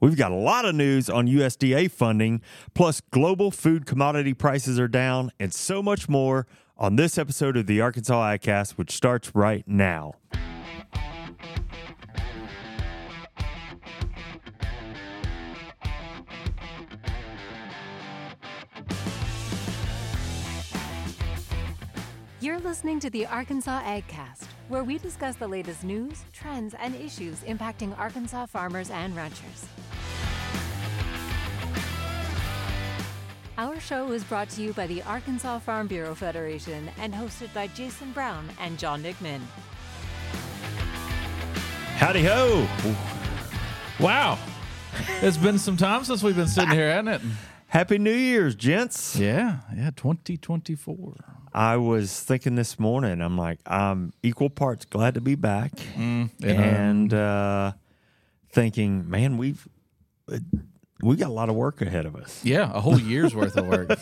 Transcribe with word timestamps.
We've 0.00 0.16
got 0.16 0.30
a 0.30 0.36
lot 0.36 0.64
of 0.64 0.74
news 0.74 1.08
on 1.08 1.26
USDA 1.26 1.90
funding, 1.90 2.42
plus 2.74 3.00
global 3.10 3.50
food 3.50 3.86
commodity 3.86 4.34
prices 4.34 4.78
are 4.78 4.88
down, 4.88 5.32
and 5.40 5.54
so 5.54 5.82
much 5.82 6.08
more 6.08 6.46
on 6.76 6.96
this 6.96 7.16
episode 7.16 7.56
of 7.56 7.66
the 7.66 7.80
Arkansas 7.80 8.36
AgCast, 8.36 8.72
which 8.72 8.90
starts 8.92 9.34
right 9.34 9.64
now. 9.66 10.14
You're 22.40 22.60
listening 22.60 23.00
to 23.00 23.10
the 23.10 23.26
Arkansas 23.26 23.82
AgCast, 23.82 24.46
where 24.68 24.84
we 24.84 24.98
discuss 24.98 25.36
the 25.36 25.46
latest 25.46 25.84
news, 25.84 26.24
trends, 26.32 26.74
and 26.80 26.94
issues 26.94 27.40
impacting 27.40 27.96
Arkansas 27.98 28.46
farmers 28.46 28.90
and 28.90 29.14
ranchers. 29.14 29.66
Our 33.58 33.80
show 33.80 34.12
is 34.12 34.22
brought 34.22 34.50
to 34.50 34.62
you 34.62 34.74
by 34.74 34.86
the 34.86 35.02
Arkansas 35.02 35.60
Farm 35.60 35.86
Bureau 35.86 36.14
Federation 36.14 36.90
and 37.00 37.14
hosted 37.14 37.52
by 37.54 37.68
Jason 37.68 38.12
Brown 38.12 38.46
and 38.60 38.78
John 38.78 39.02
McMahon. 39.02 39.40
Howdy 41.96 42.22
ho! 42.22 42.68
Wow. 43.98 44.38
It's 45.22 45.38
been 45.38 45.58
some 45.58 45.78
time 45.78 46.04
since 46.04 46.22
we've 46.22 46.36
been 46.36 46.48
sitting 46.48 46.72
here, 46.72 46.90
hasn't 46.90 47.08
it? 47.08 47.20
Happy 47.68 47.96
New 47.96 48.12
Year's, 48.12 48.54
gents. 48.54 49.16
Yeah, 49.16 49.60
yeah, 49.74 49.90
2024. 49.96 51.14
I 51.56 51.78
was 51.78 52.20
thinking 52.20 52.54
this 52.54 52.78
morning, 52.78 53.22
I'm 53.22 53.38
like, 53.38 53.60
I'm 53.66 54.12
equal 54.22 54.50
parts 54.50 54.84
glad 54.84 55.14
to 55.14 55.22
be 55.22 55.34
back, 55.36 55.72
and 55.96 57.14
uh, 57.14 57.72
thinking, 58.50 59.08
man, 59.08 59.38
we've 59.38 59.66
uh, 60.30 60.38
we 61.02 61.16
got 61.16 61.28
a 61.30 61.32
lot 61.32 61.48
of 61.48 61.54
work 61.54 61.80
ahead 61.80 62.04
of 62.04 62.14
us. 62.14 62.44
Yeah, 62.44 62.70
a 62.74 62.80
whole 62.80 63.00
year's 63.00 63.34
worth 63.34 63.56
of 63.56 63.66
work. 63.66 63.90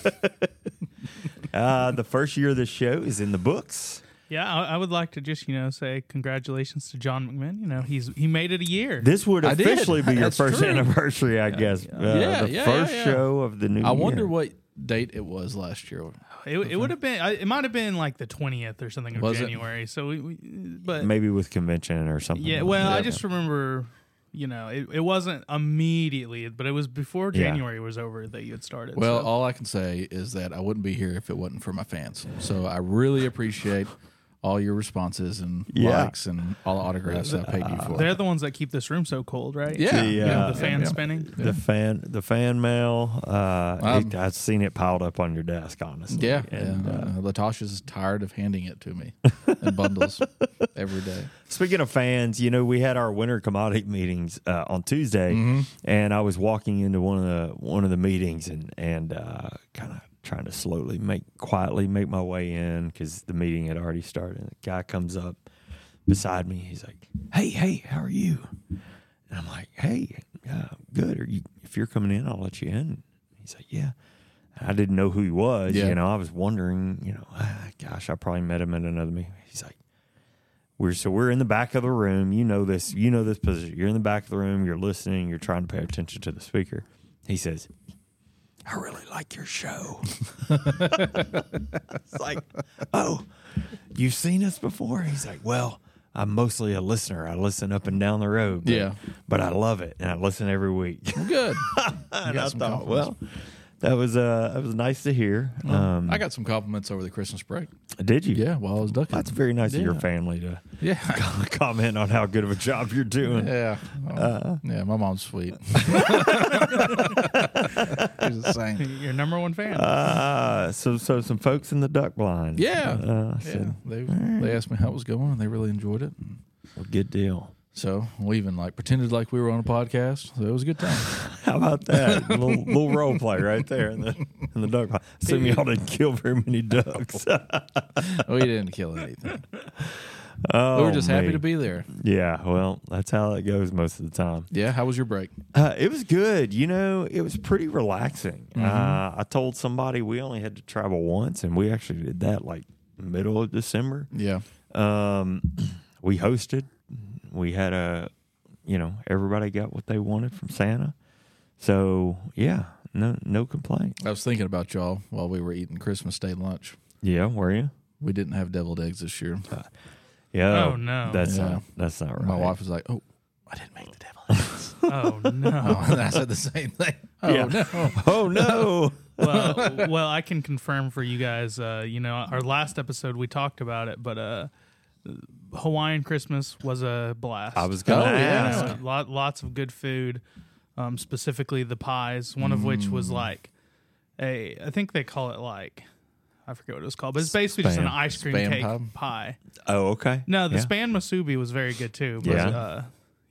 Uh, 1.52 1.92
the 1.92 2.02
first 2.02 2.36
year 2.36 2.48
of 2.48 2.56
the 2.56 2.66
show 2.66 2.94
is 2.94 3.20
in 3.20 3.30
the 3.30 3.38
books. 3.38 4.02
Yeah, 4.28 4.52
I, 4.52 4.74
I 4.74 4.76
would 4.76 4.90
like 4.90 5.12
to 5.12 5.20
just 5.20 5.46
you 5.46 5.54
know 5.54 5.70
say 5.70 6.02
congratulations 6.08 6.90
to 6.90 6.96
John 6.96 7.28
McMahon. 7.28 7.60
You 7.60 7.66
know 7.68 7.82
he's 7.82 8.10
he 8.16 8.26
made 8.26 8.50
it 8.50 8.60
a 8.60 8.64
year. 8.64 9.00
This 9.00 9.24
would 9.24 9.44
officially 9.44 10.02
be 10.02 10.14
your 10.14 10.22
That's 10.22 10.36
first 10.36 10.58
true. 10.58 10.66
anniversary, 10.68 11.38
I 11.40 11.50
guess. 11.50 11.86
Uh, 11.86 11.98
Yeah, 12.00 12.42
the 12.42 12.50
yeah, 12.50 12.64
first 12.64 12.92
yeah, 12.92 12.98
yeah. 12.98 13.04
show 13.04 13.38
of 13.40 13.60
the 13.60 13.68
new 13.68 13.82
I 13.84 13.92
year. 13.92 14.02
wonder 14.02 14.26
what 14.26 14.48
date 14.82 15.10
it 15.14 15.24
was 15.24 15.54
last 15.54 15.90
year. 15.90 16.02
it, 16.46 16.58
it 16.58 16.76
would 16.76 16.90
have 16.90 17.00
been 17.00 17.24
it 17.24 17.46
might 17.46 17.64
have 17.64 17.72
been 17.72 17.96
like 17.96 18.18
the 18.18 18.26
twentieth 18.26 18.82
or 18.82 18.90
something 18.90 19.16
of 19.16 19.22
Was 19.22 19.40
it? 19.40 19.44
January. 19.44 19.86
So 19.86 20.08
we, 20.08 20.20
we 20.20 20.34
but 20.40 21.04
maybe 21.04 21.30
with 21.30 21.50
convention 21.50 22.08
or 22.08 22.20
something. 22.20 22.44
yeah, 22.44 22.56
like 22.62 22.66
well 22.66 22.88
I 22.92 23.00
just 23.02 23.22
remember 23.22 23.86
you 24.32 24.48
know 24.48 24.66
it, 24.68 24.88
it 24.92 25.00
wasn't 25.00 25.44
immediately, 25.48 26.48
but 26.48 26.66
it 26.66 26.72
was 26.72 26.88
before 26.88 27.30
Yeah. 27.32 27.44
January 27.50 27.78
was 27.78 27.96
over 27.98 28.26
that 28.26 28.42
you 28.44 28.52
had 28.52 28.64
started. 28.64 28.96
Well, 28.96 29.20
so. 29.20 29.26
all 29.26 29.44
I 29.44 29.52
can 29.52 29.64
say 29.64 30.08
is 30.10 30.32
that 30.32 30.52
I 30.52 30.58
wouldn't 30.60 30.84
be 30.84 30.92
here 30.94 31.12
if 31.12 31.30
it 31.30 31.36
wasn't 31.36 31.62
for 31.62 31.72
my 31.72 31.84
fans. 31.84 32.26
So 32.40 32.66
I 32.66 32.78
really 32.78 33.26
appreciate 33.26 33.86
all 34.44 34.60
your 34.60 34.74
responses 34.74 35.40
and 35.40 35.64
Yeah. 35.72 36.04
likes 36.04 36.26
and 36.26 36.54
all 36.66 36.76
the 36.76 36.82
autographs 36.82 37.32
I 37.32 37.42
paid 37.44 37.64
you 37.68 37.76
for. 37.86 37.96
they're 37.96 38.14
the 38.14 38.24
ones 38.24 38.42
that 38.42 38.50
keep 38.52 38.70
this 38.70 38.90
room 38.90 39.04
so 39.06 39.24
cold, 39.24 39.56
right? 39.56 39.76
Yeah, 39.78 40.02
The, 40.02 40.06
You 40.10 40.26
know, 40.26 40.40
uh, 40.40 40.52
the 40.52 40.58
fan 40.58 40.80
yeah. 40.80 40.86
spinning. 40.86 41.20
the 41.36 41.54
fan 41.54 42.02
the 42.06 42.20
fan 42.22 42.60
mail. 42.60 43.20
Uh, 43.26 43.78
Um, 43.82 44.06
it- 44.08 44.14
I've 44.14 44.34
seen 44.34 44.60
it 44.62 44.74
piled 44.74 45.02
up 45.02 45.18
on 45.18 45.32
your 45.34 45.42
desk, 45.44 45.80
honestly. 45.82 46.26
Yeah, 46.28 46.42
And, 46.52 46.84
yeah. 46.84 46.92
uh, 46.92 46.94
Uh, 47.04 47.20
Latasha's 47.22 47.80
tired 47.80 48.22
of 48.22 48.32
handing 48.32 48.64
it 48.64 48.80
to 48.82 48.90
me 48.94 49.12
in 49.62 49.74
bundles 49.82 50.20
every 50.76 51.00
day. 51.00 51.24
Speaking 51.48 51.80
of 51.80 51.90
fans, 51.90 52.40
you 52.40 52.50
know, 52.50 52.64
we 52.64 52.80
had 52.80 52.96
our 52.96 53.10
winter 53.12 53.40
commodity 53.40 53.84
meetings 53.88 54.40
uh, 54.46 54.64
on 54.66 54.82
Tuesday, 54.82 55.32
Mm-hmm. 55.34 55.60
and 55.84 56.12
I 56.12 56.20
was 56.20 56.36
walking 56.36 56.80
into 56.80 57.00
one 57.00 57.18
of 57.18 57.24
the 57.24 57.54
one 57.54 57.84
of 57.84 57.90
the 57.90 57.96
meetings 57.96 58.48
and 58.48 58.70
and 58.76 59.12
uh, 59.12 59.48
kind 59.72 59.92
of 59.92 60.00
trying 60.24 60.44
to 60.46 60.52
slowly 60.52 60.98
make 60.98 61.22
quietly 61.38 61.86
make 61.86 62.08
my 62.08 62.22
way 62.22 62.52
in 62.52 62.88
because 62.88 63.22
the 63.22 63.34
meeting 63.34 63.66
had 63.66 63.76
already 63.76 64.02
started. 64.02 64.38
And 64.38 64.48
the 64.48 64.56
guy 64.62 64.82
comes 64.82 65.16
up 65.16 65.50
beside 66.06 66.48
me. 66.48 66.56
He's 66.56 66.84
like, 66.84 67.08
"Hey, 67.32 67.50
hey, 67.50 67.84
how 67.86 68.00
are 68.00 68.10
you?" 68.10 68.38
And 68.70 69.38
I'm 69.38 69.46
like, 69.46 69.68
"Hey, 69.74 70.22
uh, 70.50 70.74
good. 70.92 71.20
Are 71.20 71.26
you? 71.28 71.42
If 71.62 71.76
you're 71.76 71.86
coming 71.86 72.10
in, 72.16 72.26
I'll 72.26 72.40
let 72.40 72.60
you 72.60 72.68
in." 72.68 73.02
He's 73.40 73.54
like, 73.54 73.66
"Yeah." 73.70 73.92
I 74.60 74.72
didn't 74.72 74.94
know 74.94 75.10
who 75.10 75.22
he 75.22 75.32
was. 75.32 75.74
Yeah. 75.74 75.88
You 75.88 75.96
know, 75.96 76.06
I 76.06 76.16
was 76.16 76.30
wondering. 76.30 77.00
You 77.04 77.14
know, 77.14 77.26
ah, 77.32 77.68
gosh, 77.82 78.08
I 78.08 78.14
probably 78.14 78.42
met 78.42 78.60
him 78.60 78.74
at 78.74 78.82
another 78.82 79.10
meeting. 79.10 79.32
He's 79.46 79.62
like. 79.62 79.76
We're 80.76 80.92
so 80.92 81.08
we're 81.08 81.30
in 81.30 81.38
the 81.38 81.44
back 81.44 81.76
of 81.76 81.82
the 81.82 81.90
room. 81.92 82.32
You 82.32 82.44
know 82.44 82.64
this. 82.64 82.92
You 82.92 83.08
know 83.08 83.22
this 83.22 83.38
position. 83.38 83.78
You're 83.78 83.86
in 83.86 83.94
the 83.94 84.00
back 84.00 84.24
of 84.24 84.30
the 84.30 84.38
room. 84.38 84.66
You're 84.66 84.76
listening. 84.76 85.28
You're 85.28 85.38
trying 85.38 85.62
to 85.66 85.68
pay 85.72 85.80
attention 85.80 86.20
to 86.22 86.32
the 86.32 86.40
speaker. 86.40 86.82
He 87.28 87.36
says, 87.36 87.68
"I 88.66 88.74
really 88.76 89.04
like 89.10 89.34
your 89.36 89.44
show." 89.46 90.00
it's 90.50 92.18
like, 92.20 92.38
oh, 92.92 93.24
you've 93.96 94.14
seen 94.14 94.44
us 94.44 94.58
before. 94.58 95.02
He's 95.02 95.26
like, 95.26 95.40
well, 95.42 95.80
I'm 96.14 96.30
mostly 96.30 96.74
a 96.74 96.80
listener. 96.80 97.26
I 97.26 97.34
listen 97.34 97.72
up 97.72 97.86
and 97.86 97.98
down 97.98 98.20
the 98.20 98.28
road. 98.28 98.64
but- 98.64 98.72
Yeah. 98.74 98.94
but 99.28 99.40
I 99.40 99.50
love 99.50 99.80
it, 99.80 99.96
and 99.98 100.10
I 100.10 100.14
listen 100.14 100.48
every 100.48 100.70
week. 100.72 101.00
Well, 101.16 101.24
good. 101.26 101.56
and 102.12 102.38
I 102.38 102.48
thought, 102.48 102.86
well, 102.86 103.16
that 103.80 103.94
was 103.96 104.16
uh, 104.16 104.52
that 104.54 104.62
was 104.62 104.74
nice 104.74 105.02
to 105.04 105.12
hear. 105.12 105.52
Um, 105.66 106.08
I 106.10 106.18
got 106.18 106.32
some 106.32 106.44
compliments 106.44 106.90
over 106.90 107.02
the 107.02 107.10
Christmas 107.10 107.42
break. 107.42 107.68
did 108.02 108.24
you? 108.24 108.34
Yeah, 108.34 108.56
while 108.56 108.78
I 108.78 108.80
was 108.80 108.92
ducking. 108.92 109.14
That's 109.16 109.30
very 109.30 109.52
nice 109.52 109.74
of 109.74 109.82
your 109.82 109.94
family 109.94 110.40
to 110.40 110.60
Yeah. 110.80 110.94
comment 111.50 111.96
on 111.98 112.08
how 112.08 112.26
good 112.26 112.44
of 112.44 112.50
a 112.50 112.54
job 112.56 112.92
you're 112.92 113.04
doing. 113.04 113.46
Yeah. 113.46 113.76
Uh, 114.10 114.56
yeah, 114.64 114.84
my 114.84 114.96
mom's 114.96 115.22
sweet. 115.22 115.54
She's 115.64 115.76
the 118.42 118.52
same. 118.54 118.98
Your 119.02 119.12
number 119.12 119.38
one 119.38 119.54
fan. 119.54 119.74
Uh, 119.74 120.72
so 120.72 120.96
so 120.96 121.20
some 121.20 121.38
folks 121.38 121.72
in 121.72 121.80
the 121.80 121.88
duck 121.88 122.14
blind. 122.16 122.58
Yeah. 122.58 122.90
Uh, 122.92 123.38
Yeah. 123.44 123.52
said, 123.52 123.74
They 123.84 124.02
they 124.04 124.52
asked 124.56 124.70
me 124.70 124.76
how 124.76 124.88
it 124.88 124.94
was 124.94 125.04
going 125.04 125.32
and 125.32 125.40
they 125.40 125.46
really 125.48 125.70
enjoyed 125.70 126.02
it. 126.02 126.12
well, 126.76 126.86
good 126.90 127.10
deal. 127.10 127.54
So 127.76 128.06
we 128.20 128.38
even 128.38 128.56
like 128.56 128.76
pretended 128.76 129.10
like 129.10 129.32
we 129.32 129.40
were 129.40 129.50
on 129.50 129.58
a 129.58 129.64
podcast. 129.64 130.36
So 130.36 130.46
it 130.46 130.50
was 130.52 130.62
a 130.62 130.66
good 130.66 130.78
time. 130.78 130.96
How 131.42 131.56
about 131.56 131.84
that 131.86 132.30
little, 132.30 132.50
little 132.50 132.92
role 132.92 133.18
play 133.18 133.40
right 133.42 133.66
there 133.66 133.90
in 133.90 134.00
the 134.00 134.14
in 134.54 134.60
the 134.60 134.68
duck 134.68 134.88
blind? 134.88 135.02
Assume 135.20 135.44
y'all 135.44 135.64
didn't 135.64 135.86
kill 135.86 136.12
very 136.12 136.36
many 136.36 136.62
ducks. 136.62 137.26
we 138.28 138.40
didn't 138.40 138.70
kill 138.70 138.96
anything. 138.96 139.42
oh, 140.54 140.76
we 140.78 140.82
were 140.84 140.92
just 140.92 141.10
happy 141.10 141.32
to 141.32 141.40
be 141.40 141.56
there. 141.56 141.84
Yeah, 142.04 142.40
well, 142.44 142.80
that's 142.88 143.10
how 143.10 143.32
it 143.34 143.42
goes 143.42 143.72
most 143.72 143.98
of 143.98 144.08
the 144.08 144.16
time. 144.16 144.46
Yeah. 144.52 144.70
How 144.70 144.84
was 144.84 144.96
your 144.96 145.06
break? 145.06 145.30
Uh, 145.52 145.74
it 145.76 145.90
was 145.90 146.04
good. 146.04 146.54
You 146.54 146.68
know, 146.68 147.08
it 147.10 147.22
was 147.22 147.36
pretty 147.36 147.66
relaxing. 147.66 148.46
Mm-hmm. 148.54 148.64
Uh, 148.64 149.20
I 149.20 149.24
told 149.28 149.56
somebody 149.56 150.00
we 150.00 150.20
only 150.20 150.40
had 150.40 150.54
to 150.54 150.62
travel 150.62 151.02
once, 151.02 151.42
and 151.42 151.56
we 151.56 151.72
actually 151.72 152.04
did 152.04 152.20
that 152.20 152.44
like 152.44 152.64
middle 152.96 153.42
of 153.42 153.50
December. 153.50 154.06
Yeah. 154.12 154.40
Um, 154.76 155.42
we 156.02 156.18
hosted. 156.18 156.66
We 157.34 157.52
had 157.52 157.72
a, 157.72 158.08
you 158.64 158.78
know, 158.78 158.94
everybody 159.06 159.50
got 159.50 159.72
what 159.72 159.86
they 159.86 159.98
wanted 159.98 160.34
from 160.34 160.48
Santa. 160.48 160.94
So 161.58 162.16
yeah, 162.34 162.64
no 162.92 163.16
no 163.24 163.44
complaint. 163.46 163.98
I 164.04 164.10
was 164.10 164.22
thinking 164.24 164.46
about 164.46 164.72
y'all 164.74 165.02
while 165.10 165.28
we 165.28 165.40
were 165.40 165.52
eating 165.52 165.78
Christmas 165.78 166.18
Day 166.18 166.34
lunch. 166.34 166.76
Yeah, 167.02 167.26
were 167.26 167.50
you? 167.52 167.70
We 168.00 168.12
didn't 168.12 168.34
have 168.34 168.52
deviled 168.52 168.80
eggs 168.80 169.00
this 169.00 169.20
year. 169.22 169.38
Yeah. 170.32 170.64
Oh, 170.66 170.76
no. 170.76 171.10
that's 171.12 171.36
Yeah. 171.36 171.48
not 171.48 171.62
that's 171.76 172.00
not 172.00 172.18
right. 172.18 172.26
My 172.26 172.36
wife 172.36 172.58
was 172.58 172.68
like, 172.68 172.82
"Oh, 172.88 173.02
I 173.50 173.56
didn't 173.56 173.74
make 173.74 173.90
the 173.92 173.98
deviled 173.98 174.30
eggs." 174.30 174.74
oh 174.82 175.20
no. 175.30 175.48
oh, 175.88 175.92
and 175.92 176.00
I 176.00 176.10
said 176.10 176.28
the 176.28 176.36
same 176.36 176.70
thing. 176.70 176.94
Oh 177.22 177.32
Yeah. 177.34 177.44
no. 177.46 177.90
Oh 178.06 178.28
no. 178.28 178.92
well, 179.16 179.54
well, 179.88 180.08
I 180.08 180.20
can 180.22 180.42
confirm 180.42 180.90
for 180.90 181.02
you 181.02 181.18
guys. 181.18 181.58
Uh, 181.60 181.84
you 181.86 182.00
know, 182.00 182.14
our 182.14 182.40
last 182.40 182.78
episode 182.78 183.16
we 183.16 183.26
talked 183.28 183.60
about 183.60 183.86
it, 183.88 184.02
but 184.02 184.18
uh, 184.18 184.48
Hawaiian 185.52 186.02
Christmas 186.02 186.56
was 186.62 186.82
a 186.82 187.16
blast. 187.18 187.56
I 187.56 187.66
was 187.66 187.82
gonna 187.82 188.02
Oh, 188.02 188.06
yeah. 188.14 188.46
ask. 188.48 188.64
Uh, 188.64 188.76
lot, 188.82 189.08
lots 189.08 189.42
of 189.42 189.54
good 189.54 189.72
food, 189.72 190.20
um, 190.76 190.98
specifically 190.98 191.62
the 191.62 191.76
pies. 191.76 192.36
One 192.36 192.50
of 192.52 192.64
which 192.64 192.86
Mm. 192.86 192.90
was 192.90 193.10
like 193.10 193.50
a, 194.20 194.56
I 194.64 194.70
think 194.70 194.92
they 194.92 195.04
call 195.04 195.30
it 195.30 195.38
like, 195.38 195.84
I 196.46 196.54
forget 196.54 196.74
what 196.76 196.82
it 196.82 196.84
was 196.84 196.94
called, 196.96 197.14
but 197.14 197.20
it's 197.22 197.32
basically 197.32 197.64
just 197.64 197.78
an 197.78 197.86
ice 197.86 198.20
cream 198.20 198.34
Spam 198.34 198.48
cake 198.50 198.62
pie? 198.62 198.80
pie. 198.94 199.38
Oh, 199.66 199.86
okay. 199.88 200.22
No, 200.26 200.48
the 200.48 200.56
Yeah. 200.56 200.64
Spam 200.64 200.90
musubi 200.90 201.36
was 201.36 201.52
very 201.52 201.72
good 201.74 201.92
too. 201.94 202.20
But, 202.24 202.34
Yeah. 202.34 202.48
uh, 202.48 202.82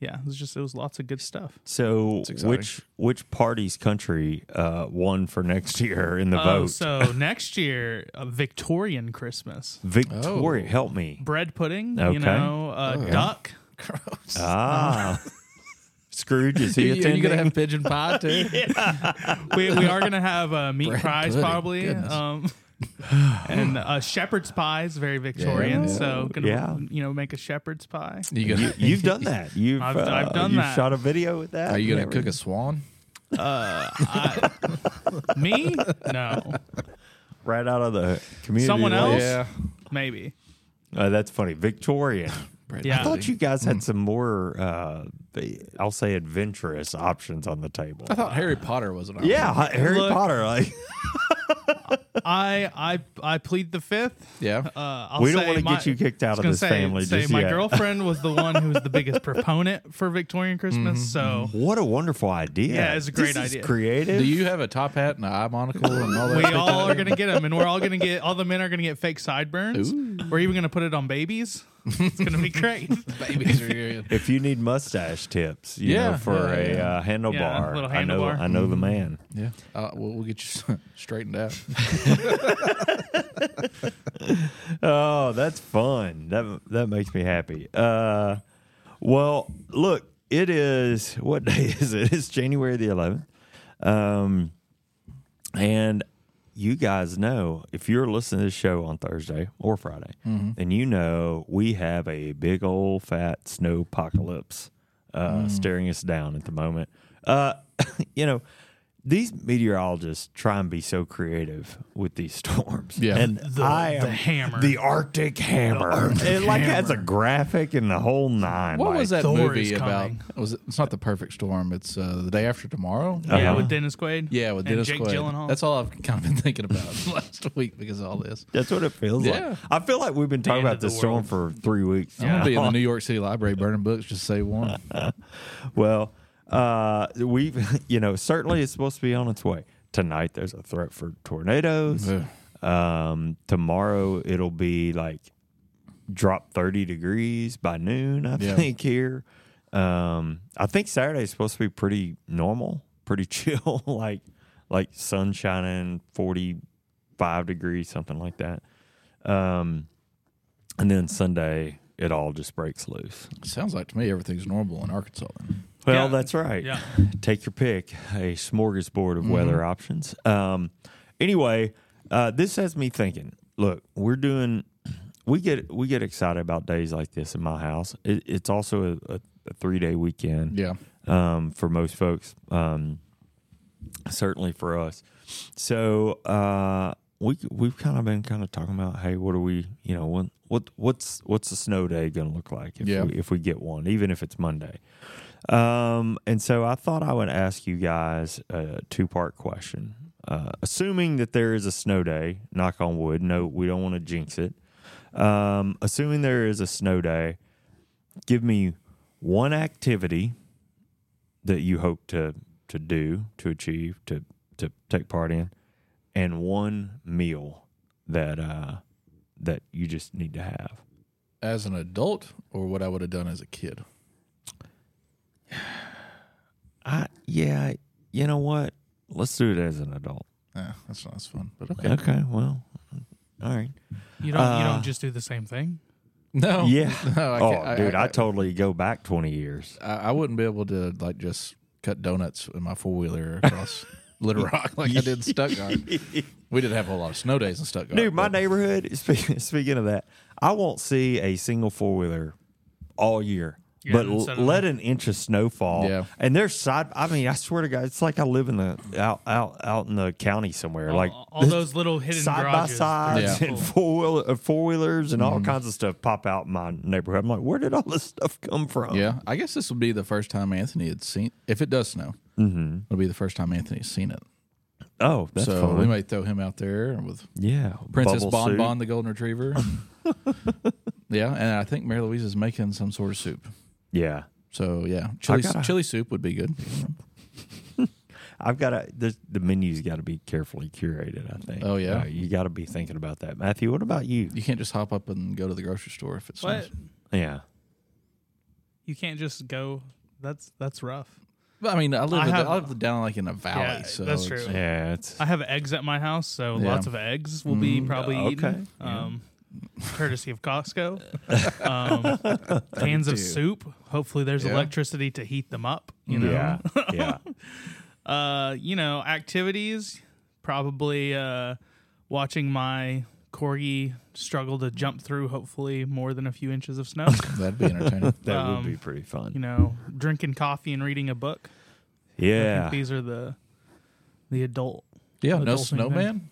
yeah, 0.04 0.20
it 0.20 0.26
was 0.26 0.36
just 0.36 0.56
it 0.58 0.62
was 0.62 0.76
lots 0.76 1.00
of 1.00 1.08
good 1.08 1.22
stuff. 1.22 1.58
So 1.64 2.24
which 2.44 2.82
which 2.98 3.30
party's 3.32 3.78
country 3.78 4.44
uh, 4.54 4.88
won 4.90 5.28
for 5.28 5.42
next 5.44 5.80
year 5.82 6.18
in 6.20 6.30
the 6.30 6.40
Oh, 6.40 6.44
vote? 6.62 6.68
so 6.72 7.12
next 7.16 7.58
year, 7.58 8.08
a 8.14 8.26
Victorian 8.26 9.12
Christmas. 9.12 9.80
Victoria, 9.84 10.66
Oh. 10.66 10.70
help 10.70 10.94
me. 10.94 11.20
bread 11.24 11.56
pudding, 11.56 12.00
Okay. 12.00 12.14
you 12.14 12.20
know, 12.20 12.70
uh, 12.72 12.96
Oh, 13.00 13.06
duck. 13.12 13.52
Gross. 13.78 14.38
Ah, 14.40 15.20
Scrooge 16.12 16.62
is 16.62 16.76
he 16.76 16.88
you, 16.88 16.94
attending? 16.94 17.16
you 17.18 17.24
gonna 17.24 17.38
have 17.44 17.54
pigeon 17.56 17.82
pie 17.84 18.18
too? 18.20 18.46
we, 19.58 19.72
we 19.72 19.86
are 19.88 20.00
gonna 20.00 20.22
have 20.22 20.54
uh, 20.54 20.72
meat 20.72 20.90
Bread 20.90 21.02
fries 21.02 21.36
pudding, 21.36 21.42
probably. 21.50 21.90
Um, 21.90 22.52
and 23.50 23.78
uh, 23.78 24.00
shepherd's 24.00 24.52
pie 24.52 24.84
is 24.84 24.98
very 24.98 25.18
Victorian. 25.18 25.84
Yeah. 25.84 25.88
So 25.90 26.30
gonna 26.34 26.48
Yeah. 26.48 26.78
you 26.90 27.04
know 27.04 27.14
make 27.14 27.34
a 27.34 27.38
shepherd's 27.38 27.86
pie. 27.86 28.22
You 28.32 28.56
gonna, 28.56 28.74
You, 28.78 28.96
have 28.96 29.04
done 29.04 29.24
that. 29.26 29.52
You've 29.56 29.82
I've- 29.82 30.00
uh, 30.00 30.10
I've 30.12 30.34
done 30.34 30.52
you've 30.52 30.62
that. 30.62 30.76
shot 30.76 30.94
a 30.94 30.98
video 30.98 31.40
with 31.40 31.52
that. 31.52 31.72
are 31.72 31.80
you 31.80 31.90
gonna 31.90 32.04
and 32.04 32.12
cook 32.12 32.26
a 32.26 32.34
swan? 32.34 32.82
Me? 35.38 35.76
No, 36.14 36.42
right 37.44 37.68
out 37.68 37.82
of 37.82 37.94
the 37.94 38.22
community? 38.44 38.68
Someone 38.68 38.94
else? 38.94 39.22
Yeah. 39.22 39.46
maybe. 39.92 40.34
Uh, 40.96 41.10
that's 41.10 41.32
funny. 41.32 41.54
Victorian. 41.54 42.32
Brett 42.68 42.86
Yeah. 42.86 43.02
I 43.02 43.04
thought 43.04 43.28
you 43.28 43.36
guys 43.36 43.64
had 43.64 43.82
some 43.84 43.98
more, 43.98 44.56
uh, 44.60 45.06
I'll 45.80 45.92
say, 45.92 46.14
adventurous 46.14 46.94
options 46.94 47.48
on 47.48 47.62
the 47.62 47.70
table. 47.70 48.06
I 48.10 48.16
thought 48.16 48.34
Harry 48.34 48.56
Potter 48.56 48.94
was 48.94 49.10
an 49.10 49.16
option. 49.18 49.30
yeah, 49.32 49.70
Harry 49.72 49.98
Look- 50.00 50.14
Potter. 50.14 50.46
Like 50.46 50.72
I 52.26 52.70
I 52.76 53.00
I 53.22 53.38
plead 53.38 53.72
the 53.72 53.82
fifth. 53.82 54.26
Yeah. 54.40 54.60
Uh, 54.76 55.08
I'll 55.12 55.22
we 55.22 55.32
don't 55.32 55.46
want 55.46 55.58
to 55.60 55.64
get 55.64 55.86
you 55.86 55.96
kicked 55.96 56.24
out 56.24 56.38
of 56.40 56.44
gonna 56.44 56.52
this 56.54 56.60
say, 56.60 56.70
family 56.70 57.06
say 57.06 57.22
just 57.22 57.32
my 57.34 57.42
yet. 57.42 57.50
girlfriend 57.52 58.06
was 58.06 58.22
the 58.22 58.32
one 58.34 58.56
who 58.56 58.70
was 58.70 58.82
the 58.84 58.90
biggest 58.90 59.22
proponent 59.24 59.94
for 59.94 60.10
Victorian 60.10 60.58
Christmas. 60.58 61.12
So 61.12 61.50
What 61.52 61.78
a 61.78 61.84
wonderful 61.84 62.30
idea! 62.30 62.76
Yeah, 62.76 62.94
it's 62.96 63.08
a 63.08 63.12
great 63.12 63.34
This 63.36 63.46
is 63.46 63.52
idea. 63.52 63.64
creative. 63.64 64.20
Do 64.20 64.26
you 64.26 64.46
have 64.46 64.60
a 64.60 64.68
top 64.68 64.96
hat 64.96 65.16
and 65.18 65.26
an 65.26 65.32
eye 65.32 65.48
monocle 65.48 65.92
and 65.92 66.18
all 66.18 66.28
that? 66.30 66.38
we 66.38 66.44
all 66.46 66.90
are 66.90 66.96
gonna 66.96 67.16
get 67.16 67.28
them, 67.28 67.46
and 67.46 67.56
we're 67.58 67.66
all 67.68 67.80
gonna 67.80 67.98
get 67.98 68.22
all 68.22 68.36
the 68.36 68.46
men 68.46 68.62
are 68.62 68.70
gonna 68.70 68.82
get 68.84 68.98
fake 69.00 69.20
sideburns. 69.20 69.94
We're 70.30 70.40
even 70.40 70.56
gonna 70.56 70.70
put 70.70 70.84
it 70.84 70.94
on 70.94 71.08
babies. 71.08 71.64
It's 71.86 72.20
gonna 72.20 72.38
be 72.38 72.50
great. 72.50 72.90
babies 73.20 73.62
are 73.62 73.68
good. 73.68 74.06
if 74.10 74.30
you 74.30 74.40
need 74.40 74.58
mustache 74.60 75.28
tips, 75.28 75.78
you 75.78 75.94
Yeah, 75.96 76.12
know, 76.12 76.18
for 76.18 76.36
yeah, 76.48 76.54
a 76.54 76.74
yeah. 76.74 76.98
Uh, 76.98 77.04
handlebar, 77.04 77.34
Yeah, 77.34 77.74
little 77.76 77.90
I 77.90 78.04
know, 78.06 78.22
handlebar. 78.22 78.40
I 78.40 78.48
know 78.48 78.68
the 78.68 78.76
man. 78.78 79.18
Yeah. 79.34 79.50
Uh, 79.76 79.90
we'll, 79.94 80.12
we'll 80.14 80.24
get 80.24 80.42
you 80.68 80.78
straightened 80.96 81.36
out. 81.36 81.60
Oh, 84.82 85.32
that's 85.34 85.60
fun. 85.60 86.30
That 86.30 86.62
that 86.70 86.88
makes 86.88 87.14
me 87.14 87.24
happy. 87.24 87.68
Uh, 87.74 88.38
well, 89.00 89.52
look, 89.70 90.10
it 90.30 90.50
is 90.50 91.16
what 91.16 91.44
day 91.46 91.76
is 91.80 91.94
it? 91.94 92.12
It's 92.14 92.30
January 92.30 92.78
the 92.78 92.88
11th. 92.88 93.26
Um, 93.86 94.52
and 95.54 96.04
you 96.56 96.76
guys 96.76 97.18
know 97.18 97.64
if 97.72 97.90
you're 97.90 98.08
listening 98.08 98.40
to 98.42 98.46
this 98.46 98.54
show 98.54 98.86
on 98.86 98.98
Thursday 98.98 99.50
or 99.60 99.76
Friday, 99.78 100.12
then 100.56 100.72
you 100.72 100.86
know 100.86 101.46
we 101.48 101.74
have 101.74 102.08
a 102.08 102.34
big 102.34 102.64
old 102.64 103.04
fat 103.04 103.48
snow 103.48 103.82
apocalypse 103.82 104.70
uh, 105.14 105.48
staring 105.48 105.90
us 105.90 106.02
down 106.02 106.36
at 106.36 106.46
the 106.46 106.52
moment. 106.52 106.90
Uh, 107.26 107.54
you 108.16 108.26
know, 108.26 108.42
these 109.06 109.34
meteorologists 109.34 110.30
try 110.34 110.60
and 110.60 110.70
be 110.70 110.80
so 110.80 111.04
creative 111.04 111.78
with 111.94 112.16
these 112.16 112.34
storms. 112.44 112.98
Yeah. 112.98 113.18
and 113.18 113.38
The- 113.38 113.62
I 113.64 114.00
the 114.00 114.08
am 114.08 114.14
hammer. 114.14 114.62
the 114.62 114.78
Arctic 114.78 115.38
Hammer. 115.40 116.12
it 116.24 116.44
like 116.44 116.62
has 116.62 116.90
a 116.90 116.96
graphic 116.96 117.74
and 117.74 117.92
the 117.92 118.00
whole 118.00 118.30
nine. 118.30 118.78
What 118.80 118.92
like- 118.92 119.00
was 119.00 119.10
that 119.10 119.24
Thor 119.24 119.38
movie 119.38 119.74
about? 119.74 120.12
Was 120.38 120.54
it? 120.54 120.62
It's 120.68 120.80
not 120.80 120.90
the 120.90 120.98
perfect 120.98 121.34
storm. 121.34 121.74
It's 121.74 121.98
uh, 121.98 122.22
the 122.24 122.32
day 122.32 122.46
after 122.46 122.68
tomorrow. 122.70 123.22
Yeah, 123.26 123.36
Uh-huh. 123.52 123.56
with 123.58 123.68
Dennis 123.70 123.96
Quaid. 123.98 124.30
Yeah, 124.32 124.54
with 124.54 124.66
and 124.68 124.76
Dennis 124.76 124.88
Jake 124.88 125.02
Quaid. 125.02 125.14
Gyllenhaal. 125.14 125.48
That's 125.50 125.64
all 125.64 125.80
I've 125.80 125.92
kind 126.02 126.20
of 126.20 126.24
been 126.24 126.38
thinking 126.38 126.64
about 126.66 126.86
last 127.14 127.46
week 127.56 127.78
because 127.78 128.00
of 128.00 128.06
all 128.06 128.18
this. 128.18 128.46
That's 128.54 128.72
what 128.72 128.84
it 128.84 128.94
feels 128.94 129.26
Yeah. 129.26 129.50
like. 129.50 129.58
I 129.70 129.80
feel 129.82 130.00
like 130.00 130.16
we've 130.16 130.30
been 130.30 130.44
talking 130.44 130.60
end 130.60 130.68
about 130.68 130.80
this 130.80 130.98
storm 130.98 131.24
for 131.26 131.52
three 131.62 131.84
weeks. 131.84 132.22
I'm 132.22 132.28
gonna 132.30 132.46
be 132.46 132.56
in 132.56 132.64
the 132.64 132.72
New 132.72 132.80
York 132.80 133.02
City 133.02 133.20
Library 133.20 133.56
burning 133.56 133.82
books. 133.84 134.06
Just 134.06 134.24
say 134.24 134.42
one. 134.42 134.82
Well, 135.76 136.14
uh, 136.50 137.08
we've, 137.18 137.82
you 137.88 138.00
know, 138.00 138.16
certainly 138.16 138.62
it's 138.62 138.72
supposed 138.72 138.98
to 138.98 139.02
be 139.02 139.14
on 139.14 139.28
its 139.28 139.44
way. 139.46 139.66
Tonight 139.92 140.34
there's 140.34 140.54
a 140.54 140.62
threat 140.64 140.92
for 140.94 141.14
tornadoes. 141.24 142.12
Um, 142.62 143.38
tomorrow 143.48 144.22
it'll 144.26 144.50
be 144.52 144.94
like 144.94 145.22
drop 146.12 146.52
30 146.54 146.86
degrees 146.86 147.58
by 147.58 147.78
noon, 147.78 148.26
I 148.26 148.38
Yeah. 148.38 148.56
think, 148.56 148.82
here. 148.82 149.24
Um, 149.72 150.42
I 150.58 150.66
think 150.68 150.88
Saturday 150.88 151.24
is 151.24 151.32
supposed 151.32 151.54
to 151.54 151.60
be 151.60 151.70
pretty 151.70 152.18
normal, 152.28 152.84
pretty 153.06 153.26
chill, 153.28 153.82
like 153.86 154.22
like 154.70 154.90
sun 154.94 155.34
shining, 155.34 156.02
45 156.14 157.46
degrees, 157.46 157.90
something 157.90 158.18
like 158.18 158.38
that. 158.38 158.64
Um, 159.26 159.88
and 160.80 160.90
then 160.90 161.08
Sunday, 161.08 161.80
it 162.04 162.12
all 162.12 162.32
just 162.34 162.56
breaks 162.56 162.88
loose. 162.88 163.28
Sounds 163.44 163.74
like 163.74 163.88
to 163.90 163.98
me 163.98 164.12
everything's 164.12 164.46
normal 164.46 164.84
in 164.84 164.90
Arkansas. 164.92 165.28
Then. 165.40 165.64
Well, 165.86 166.06
Yeah. 166.06 166.08
that's 166.08 166.34
right. 166.34 166.64
Yeah. 166.64 166.80
Take 167.22 167.46
your 167.46 167.52
pick, 167.54 167.94
a 168.14 168.34
smorgasbord 168.36 169.18
of 169.18 169.30
weather 169.30 169.64
options. 169.64 170.16
Um, 170.26 170.72
anyway, 171.20 171.74
uh, 172.12 172.32
this 172.32 172.56
has 172.58 172.76
me 172.76 172.90
thinking. 172.90 173.34
Look, 173.58 173.84
we're 173.96 174.16
doing. 174.16 174.64
We 175.26 175.40
get 175.40 175.74
we 175.74 175.88
get 175.88 176.04
excited 176.04 176.40
about 176.42 176.66
days 176.66 176.92
like 176.92 177.12
this 177.12 177.34
in 177.36 177.42
my 177.42 177.60
house. 177.60 177.96
It, 178.04 178.24
it's 178.26 178.50
also 178.50 178.84
a, 179.08 179.14
a, 179.14 179.20
a 179.48 179.54
three 179.54 179.80
day 179.80 179.96
weekend. 179.96 180.58
Yeah. 180.60 180.74
Um, 181.08 181.52
for 181.52 181.70
most 181.70 181.96
folks, 181.96 182.34
um, 182.52 183.00
certainly 184.10 184.52
for 184.52 184.78
us. 184.78 185.04
So 185.56 186.20
uh, 186.26 186.94
we 187.20 187.38
we've 187.50 187.78
kind 187.78 187.98
of 187.98 188.06
been 188.06 188.24
kind 188.24 188.44
of 188.44 188.52
talking 188.52 188.74
about, 188.74 189.00
hey, 189.00 189.16
what 189.18 189.36
are 189.36 189.40
we? 189.40 189.68
You 189.84 189.96
know, 189.96 190.08
what 190.08 190.26
what 190.54 190.70
what's 190.76 191.20
what's 191.26 191.50
the 191.50 191.56
snow 191.56 191.88
day 191.88 192.10
going 192.12 192.30
to 192.30 192.36
look 192.36 192.52
like 192.52 192.80
if 192.80 192.88
Yeah. 192.88 193.04
we, 193.04 193.14
if 193.14 193.32
we 193.32 193.40
get 193.40 193.60
one, 193.62 193.88
even 193.88 194.12
if 194.12 194.22
it's 194.22 194.38
Monday. 194.38 194.78
Um, 195.50 196.18
and 196.28 196.42
so 196.42 196.64
I 196.64 196.76
thought 196.76 197.02
I 197.04 197.12
would 197.14 197.28
ask 197.30 197.66
you 197.68 197.76
guys 197.78 198.40
a 198.50 198.82
two 198.90 199.08
part 199.08 199.36
question. 199.36 199.96
Uh, 200.28 200.52
assuming 200.62 201.18
that 201.18 201.34
there 201.34 201.54
is 201.54 201.66
a 201.66 201.72
snow 201.72 202.02
day, 202.04 202.40
knock 202.54 202.80
on 202.80 202.98
wood. 202.98 203.22
No, 203.22 203.46
we 203.46 203.68
don't 203.68 203.82
want 203.84 203.96
to 203.96 204.00
jinx 204.00 204.38
it. 204.38 204.54
Um, 205.14 205.76
assuming 205.82 206.22
there 206.22 206.48
is 206.48 206.60
a 206.62 206.68
snow 206.68 207.02
day, 207.02 207.38
give 208.26 208.42
me 208.44 208.74
one 209.20 209.52
activity 209.54 210.34
that 211.44 211.62
you 211.62 211.80
hope 211.80 212.06
to 212.08 212.34
to 212.70 212.80
do, 212.80 213.26
to 213.40 213.50
achieve, 213.50 214.00
to 214.06 214.24
to 214.58 214.72
take 214.88 215.08
part 215.10 215.32
in, 215.32 215.50
and 216.16 216.40
one 216.42 217.02
meal 217.04 217.66
that 218.08 218.40
uh, 218.40 218.78
that 219.46 219.62
you 219.72 219.88
just 219.88 220.14
need 220.14 220.34
to 220.34 220.42
have. 220.44 220.82
As 221.42 221.66
an 221.66 221.76
adult, 221.76 222.32
or 222.52 222.68
what 222.68 222.82
I 222.82 222.88
would 222.88 223.02
have 223.02 223.10
done 223.10 223.28
as 223.28 223.42
a 223.42 223.46
kid. 223.48 223.84
I 226.86 227.08
yeah, 227.26 227.74
you 228.12 228.28
know 228.28 228.38
what? 228.38 228.74
Let's 229.10 229.36
do 229.38 229.52
it 229.52 229.58
as 229.58 229.80
an 229.80 229.94
adult. 229.94 230.26
Yeah, 230.56 230.74
that's 230.88 231.06
not 231.06 231.16
as 231.16 231.26
fun. 231.26 231.52
But 231.58 231.72
okay. 231.72 231.90
Okay, 231.94 232.24
well, 232.30 232.64
all 233.42 233.56
right. 233.56 233.72
You 234.22 234.32
don't 234.32 234.42
you 234.42 234.48
Uh, 234.66 234.74
don't 234.74 234.84
just 234.84 235.02
do 235.02 235.12
the 235.12 235.22
same 235.22 235.46
thing. 235.46 235.80
No. 236.34 236.66
Yeah. 236.68 236.92
No, 237.16 237.34
I 237.34 237.40
oh, 237.40 237.62
I- 237.62 237.76
dude, 237.76 237.96
I, 237.96 238.06
I- 238.06 238.08
totally 238.08 238.54
go 238.54 238.74
back 238.74 239.04
twenty 239.04 239.32
years. 239.32 239.78
I, 239.82 239.96
I 239.96 240.12
wouldn't 240.12 240.38
be 240.38 240.44
able 240.44 240.66
to 240.68 240.94
like 241.00 241.18
just 241.18 241.56
cut 241.84 242.02
donuts 242.02 242.48
in 242.54 242.64
my 242.64 242.76
four 242.76 242.96
wheeler 242.96 243.40
across 243.44 243.86
Little 244.20 244.46
Rock 244.46 244.74
like 244.78 244.92
I 244.92 244.94
did 245.02 245.08
in 245.08 245.22
Stuttgart. 245.22 245.74
We 246.54 246.62
didn't 246.62 246.78
have 246.78 246.88
a 246.88 246.92
whole 246.92 247.00
lot 247.00 247.10
of 247.10 247.18
snow 247.18 247.38
days 247.40 247.60
in 247.60 247.66
Stuttgart. 247.66 247.98
Dude, 247.98 248.14
my 248.14 248.24
but- 248.26 248.32
neighborhood. 248.32 248.90
Speaking, 248.98 249.40
speaking 249.40 249.78
of 249.78 249.86
that, 249.86 250.06
I 250.42 250.52
won't 250.54 250.80
see 250.80 251.20
a 251.20 251.36
single 251.36 251.70
four 251.70 251.96
wheeler 251.98 252.36
all 252.98 253.22
year. 253.22 253.58
Yeah, 253.86 253.94
but 253.94 254.06
l- 254.06 254.22
suddenly- 254.22 254.48
let 254.48 254.64
an 254.64 254.80
inch 254.80 255.10
of 255.10 255.16
snow 255.18 255.50
fall, 255.50 255.90
Yeah. 255.90 256.06
and 256.18 256.34
there's 256.34 256.56
side. 256.56 256.88
I 256.96 257.08
mean, 257.08 257.28
I 257.28 257.34
swear 257.34 257.64
to 257.64 257.68
God, 257.68 257.84
it's 257.84 258.02
like 258.02 258.18
I 258.18 258.24
live 258.24 258.48
in 258.48 258.56
the 258.56 258.78
out 258.98 259.20
out 259.28 259.58
out 259.62 259.88
in 259.88 259.96
the 259.96 260.14
county 260.14 260.54
somewhere. 260.54 260.94
like 260.94 261.12
all, 261.12 261.28
all 261.34 261.46
those 261.48 261.76
little 261.76 262.00
hidden 262.00 262.22
side 262.22 262.46
by 262.46 262.52
garages. 262.54 262.78
sides 262.78 263.42
Yeah. 263.42 263.48
and 263.50 263.60
four 263.60 264.00
wheel 264.24 264.36
four 264.38 264.64
wheelers 264.64 265.12
and 265.12 265.22
Mm-hmm. 265.22 265.34
all 265.34 265.42
kinds 265.42 265.68
of 265.68 265.74
stuff 265.74 266.02
pop 266.02 266.26
out 266.26 266.46
in 266.46 266.54
my 266.54 266.72
neighborhood. 266.82 267.26
I'm 267.26 267.30
like, 267.30 267.42
where 267.42 267.60
did 267.60 267.74
all 267.74 267.82
this 267.82 268.04
stuff 268.04 268.40
come 268.40 268.68
from? 268.70 268.96
Yeah, 268.96 269.20
I 269.28 269.36
guess 269.36 269.54
this 269.54 269.70
will 269.70 269.76
be 269.80 269.92
the 269.92 270.06
first 270.06 270.32
time 270.32 270.54
Anthony 270.54 270.88
had 270.88 271.04
seen. 271.04 271.32
If 271.48 271.62
it 271.62 271.70
does 271.70 271.90
snow, 271.90 272.14
mm-hmm. 272.40 272.78
it'll 272.90 272.98
be 273.00 273.08
the 273.08 273.14
first 273.14 273.36
time 273.36 273.52
Anthony's 273.52 273.92
seen 273.92 274.12
it. 274.12 274.24
Oh, 275.00 275.28
that's 275.34 275.48
so 275.48 275.62
fun. 275.68 275.78
we 275.78 275.86
might 275.86 276.08
throw 276.08 276.24
him 276.24 276.40
out 276.40 276.58
there 276.58 276.94
with 277.02 277.26
yeah, 277.36 277.74
Princess 277.92 278.24
bubble 278.24 278.32
Bon. 278.32 278.58
Bon, 278.58 278.78
the 278.78 278.86
golden 278.86 279.10
retriever. 279.10 279.56
yeah, 281.10 281.34
and 281.34 281.56
I 281.56 281.64
think 281.64 281.86
Mary 281.86 282.02
Louise 282.02 282.24
is 282.24 282.36
making 282.36 282.74
some 282.74 282.92
sort 282.92 283.12
of 283.12 283.18
soup. 283.18 283.48
Yeah, 283.92 284.24
So 284.52 284.86
yeah, 284.86 285.08
chili 285.20 285.42
gotta- 285.42 285.62
chili 285.62 285.84
soup 285.84 286.12
would 286.12 286.22
be 286.22 286.34
good. 286.34 286.56
I've 288.40 288.58
got 288.58 288.72
to. 288.72 288.88
The, 288.98 289.16
the 289.30 289.40
menu's 289.40 289.82
got 289.82 289.98
to 289.98 290.04
be 290.04 290.20
carefully 290.26 290.70
curated. 290.70 291.34
I 291.34 291.38
think. 291.38 291.64
Oh, 291.64 291.78
yeah? 291.78 292.02
Uh, 292.02 292.06
you 292.06 292.28
got 292.28 292.44
to 292.44 292.50
be 292.50 292.66
thinking 292.66 292.98
about 292.98 293.20
that, 293.20 293.38
Matthew. 293.38 293.72
What 293.72 293.82
about 293.82 294.06
you? 294.06 294.30
You 294.34 294.42
can't 294.42 294.58
just 294.58 294.74
hop 294.74 294.92
up 294.92 295.08
and 295.08 295.38
go 295.38 295.48
to 295.48 295.54
the 295.54 295.62
grocery 295.62 295.92
store 295.92 296.18
if 296.18 296.30
it's 296.30 296.44
What? 296.44 296.70
Yeah. 297.12 297.42
You 298.86 298.96
can't 298.96 299.18
just 299.18 299.48
go. 299.48 299.82
That's 300.22 300.52
that's 300.58 300.84
rough. 300.84 301.20
But 301.64 301.76
I 301.76 301.80
mean, 301.80 301.96
I 301.96 302.04
live 302.04 302.20
I 302.20 302.28
in- 302.28 302.34
have- 302.36 302.48
I 302.48 302.54
live 302.56 302.78
down 302.78 303.02
like 303.02 303.18
in 303.18 303.28
a 303.28 303.34
valley, 303.34 303.62
Yeah, 303.64 303.84
so 303.84 304.06
that's 304.06 304.26
it's- 304.26 304.46
true. 304.46 304.54
Yeah, 304.54 304.94
it's 304.94 305.20
I 305.20 305.26
have 305.26 305.42
eggs 305.42 305.74
at 305.74 305.84
my 305.84 306.00
house, 306.00 306.28
so 306.28 306.58
Yeah. 306.60 306.68
lots 306.74 306.86
of 306.88 306.94
eggs 306.96 307.44
will 307.46 307.56
be 307.56 307.82
probably 307.82 308.18
okay. 308.18 308.32
eaten. 308.32 308.68
Um, 308.82 309.22
courtesy 309.96 310.30
of 310.32 310.42
Costco. 310.42 311.02
Um, 311.64 312.60
cans 312.80 313.08
of 313.08 313.18
soup. 313.18 313.64
Hopefully, 313.90 314.24
there's 314.24 314.44
Yeah. 314.44 314.52
electricity 314.52 315.10
to 315.12 315.24
heat 315.24 315.50
them 315.50 315.66
up. 315.66 315.92
You 316.06 316.20
know. 316.20 316.32
yeah, 316.32 316.58
yeah. 316.94 317.18
Uh, 318.06 318.56
you 318.60 318.76
know, 318.76 319.02
activities. 319.04 320.02
Probably 320.42 321.16
uh, 321.16 321.56
watching 322.10 322.52
my 322.52 323.06
corgi 323.34 323.94
struggle 324.14 324.60
to 324.60 324.70
jump 324.72 325.02
through 325.02 325.28
hopefully 325.28 325.84
more 325.86 326.14
than 326.14 326.28
a 326.28 326.32
few 326.32 326.52
inches 326.52 326.78
of 326.78 326.88
snow. 326.88 327.08
That'd 327.38 327.58
be 327.58 327.66
entertaining. 327.66 328.14
That 328.24 328.38
Um, 328.38 328.56
would 328.64 328.66
be 328.72 328.78
pretty 328.78 329.02
fun. 329.02 329.32
you 329.34 329.40
know, 329.40 329.76
drinking 329.98 330.36
coffee 330.36 330.72
and 330.72 330.84
reading 330.84 331.10
a 331.10 331.16
book. 331.16 331.50
I 332.20 332.26
yeah. 332.26 332.62
think 332.70 332.72
these 332.72 332.92
are 332.92 333.02
the 333.02 333.36
the 334.30 334.44
adult. 334.44 334.86
yeah, 335.22 335.34
The 335.38 335.46
no 335.46 335.56
dolphin 335.56 335.66
snowman. 335.66 336.30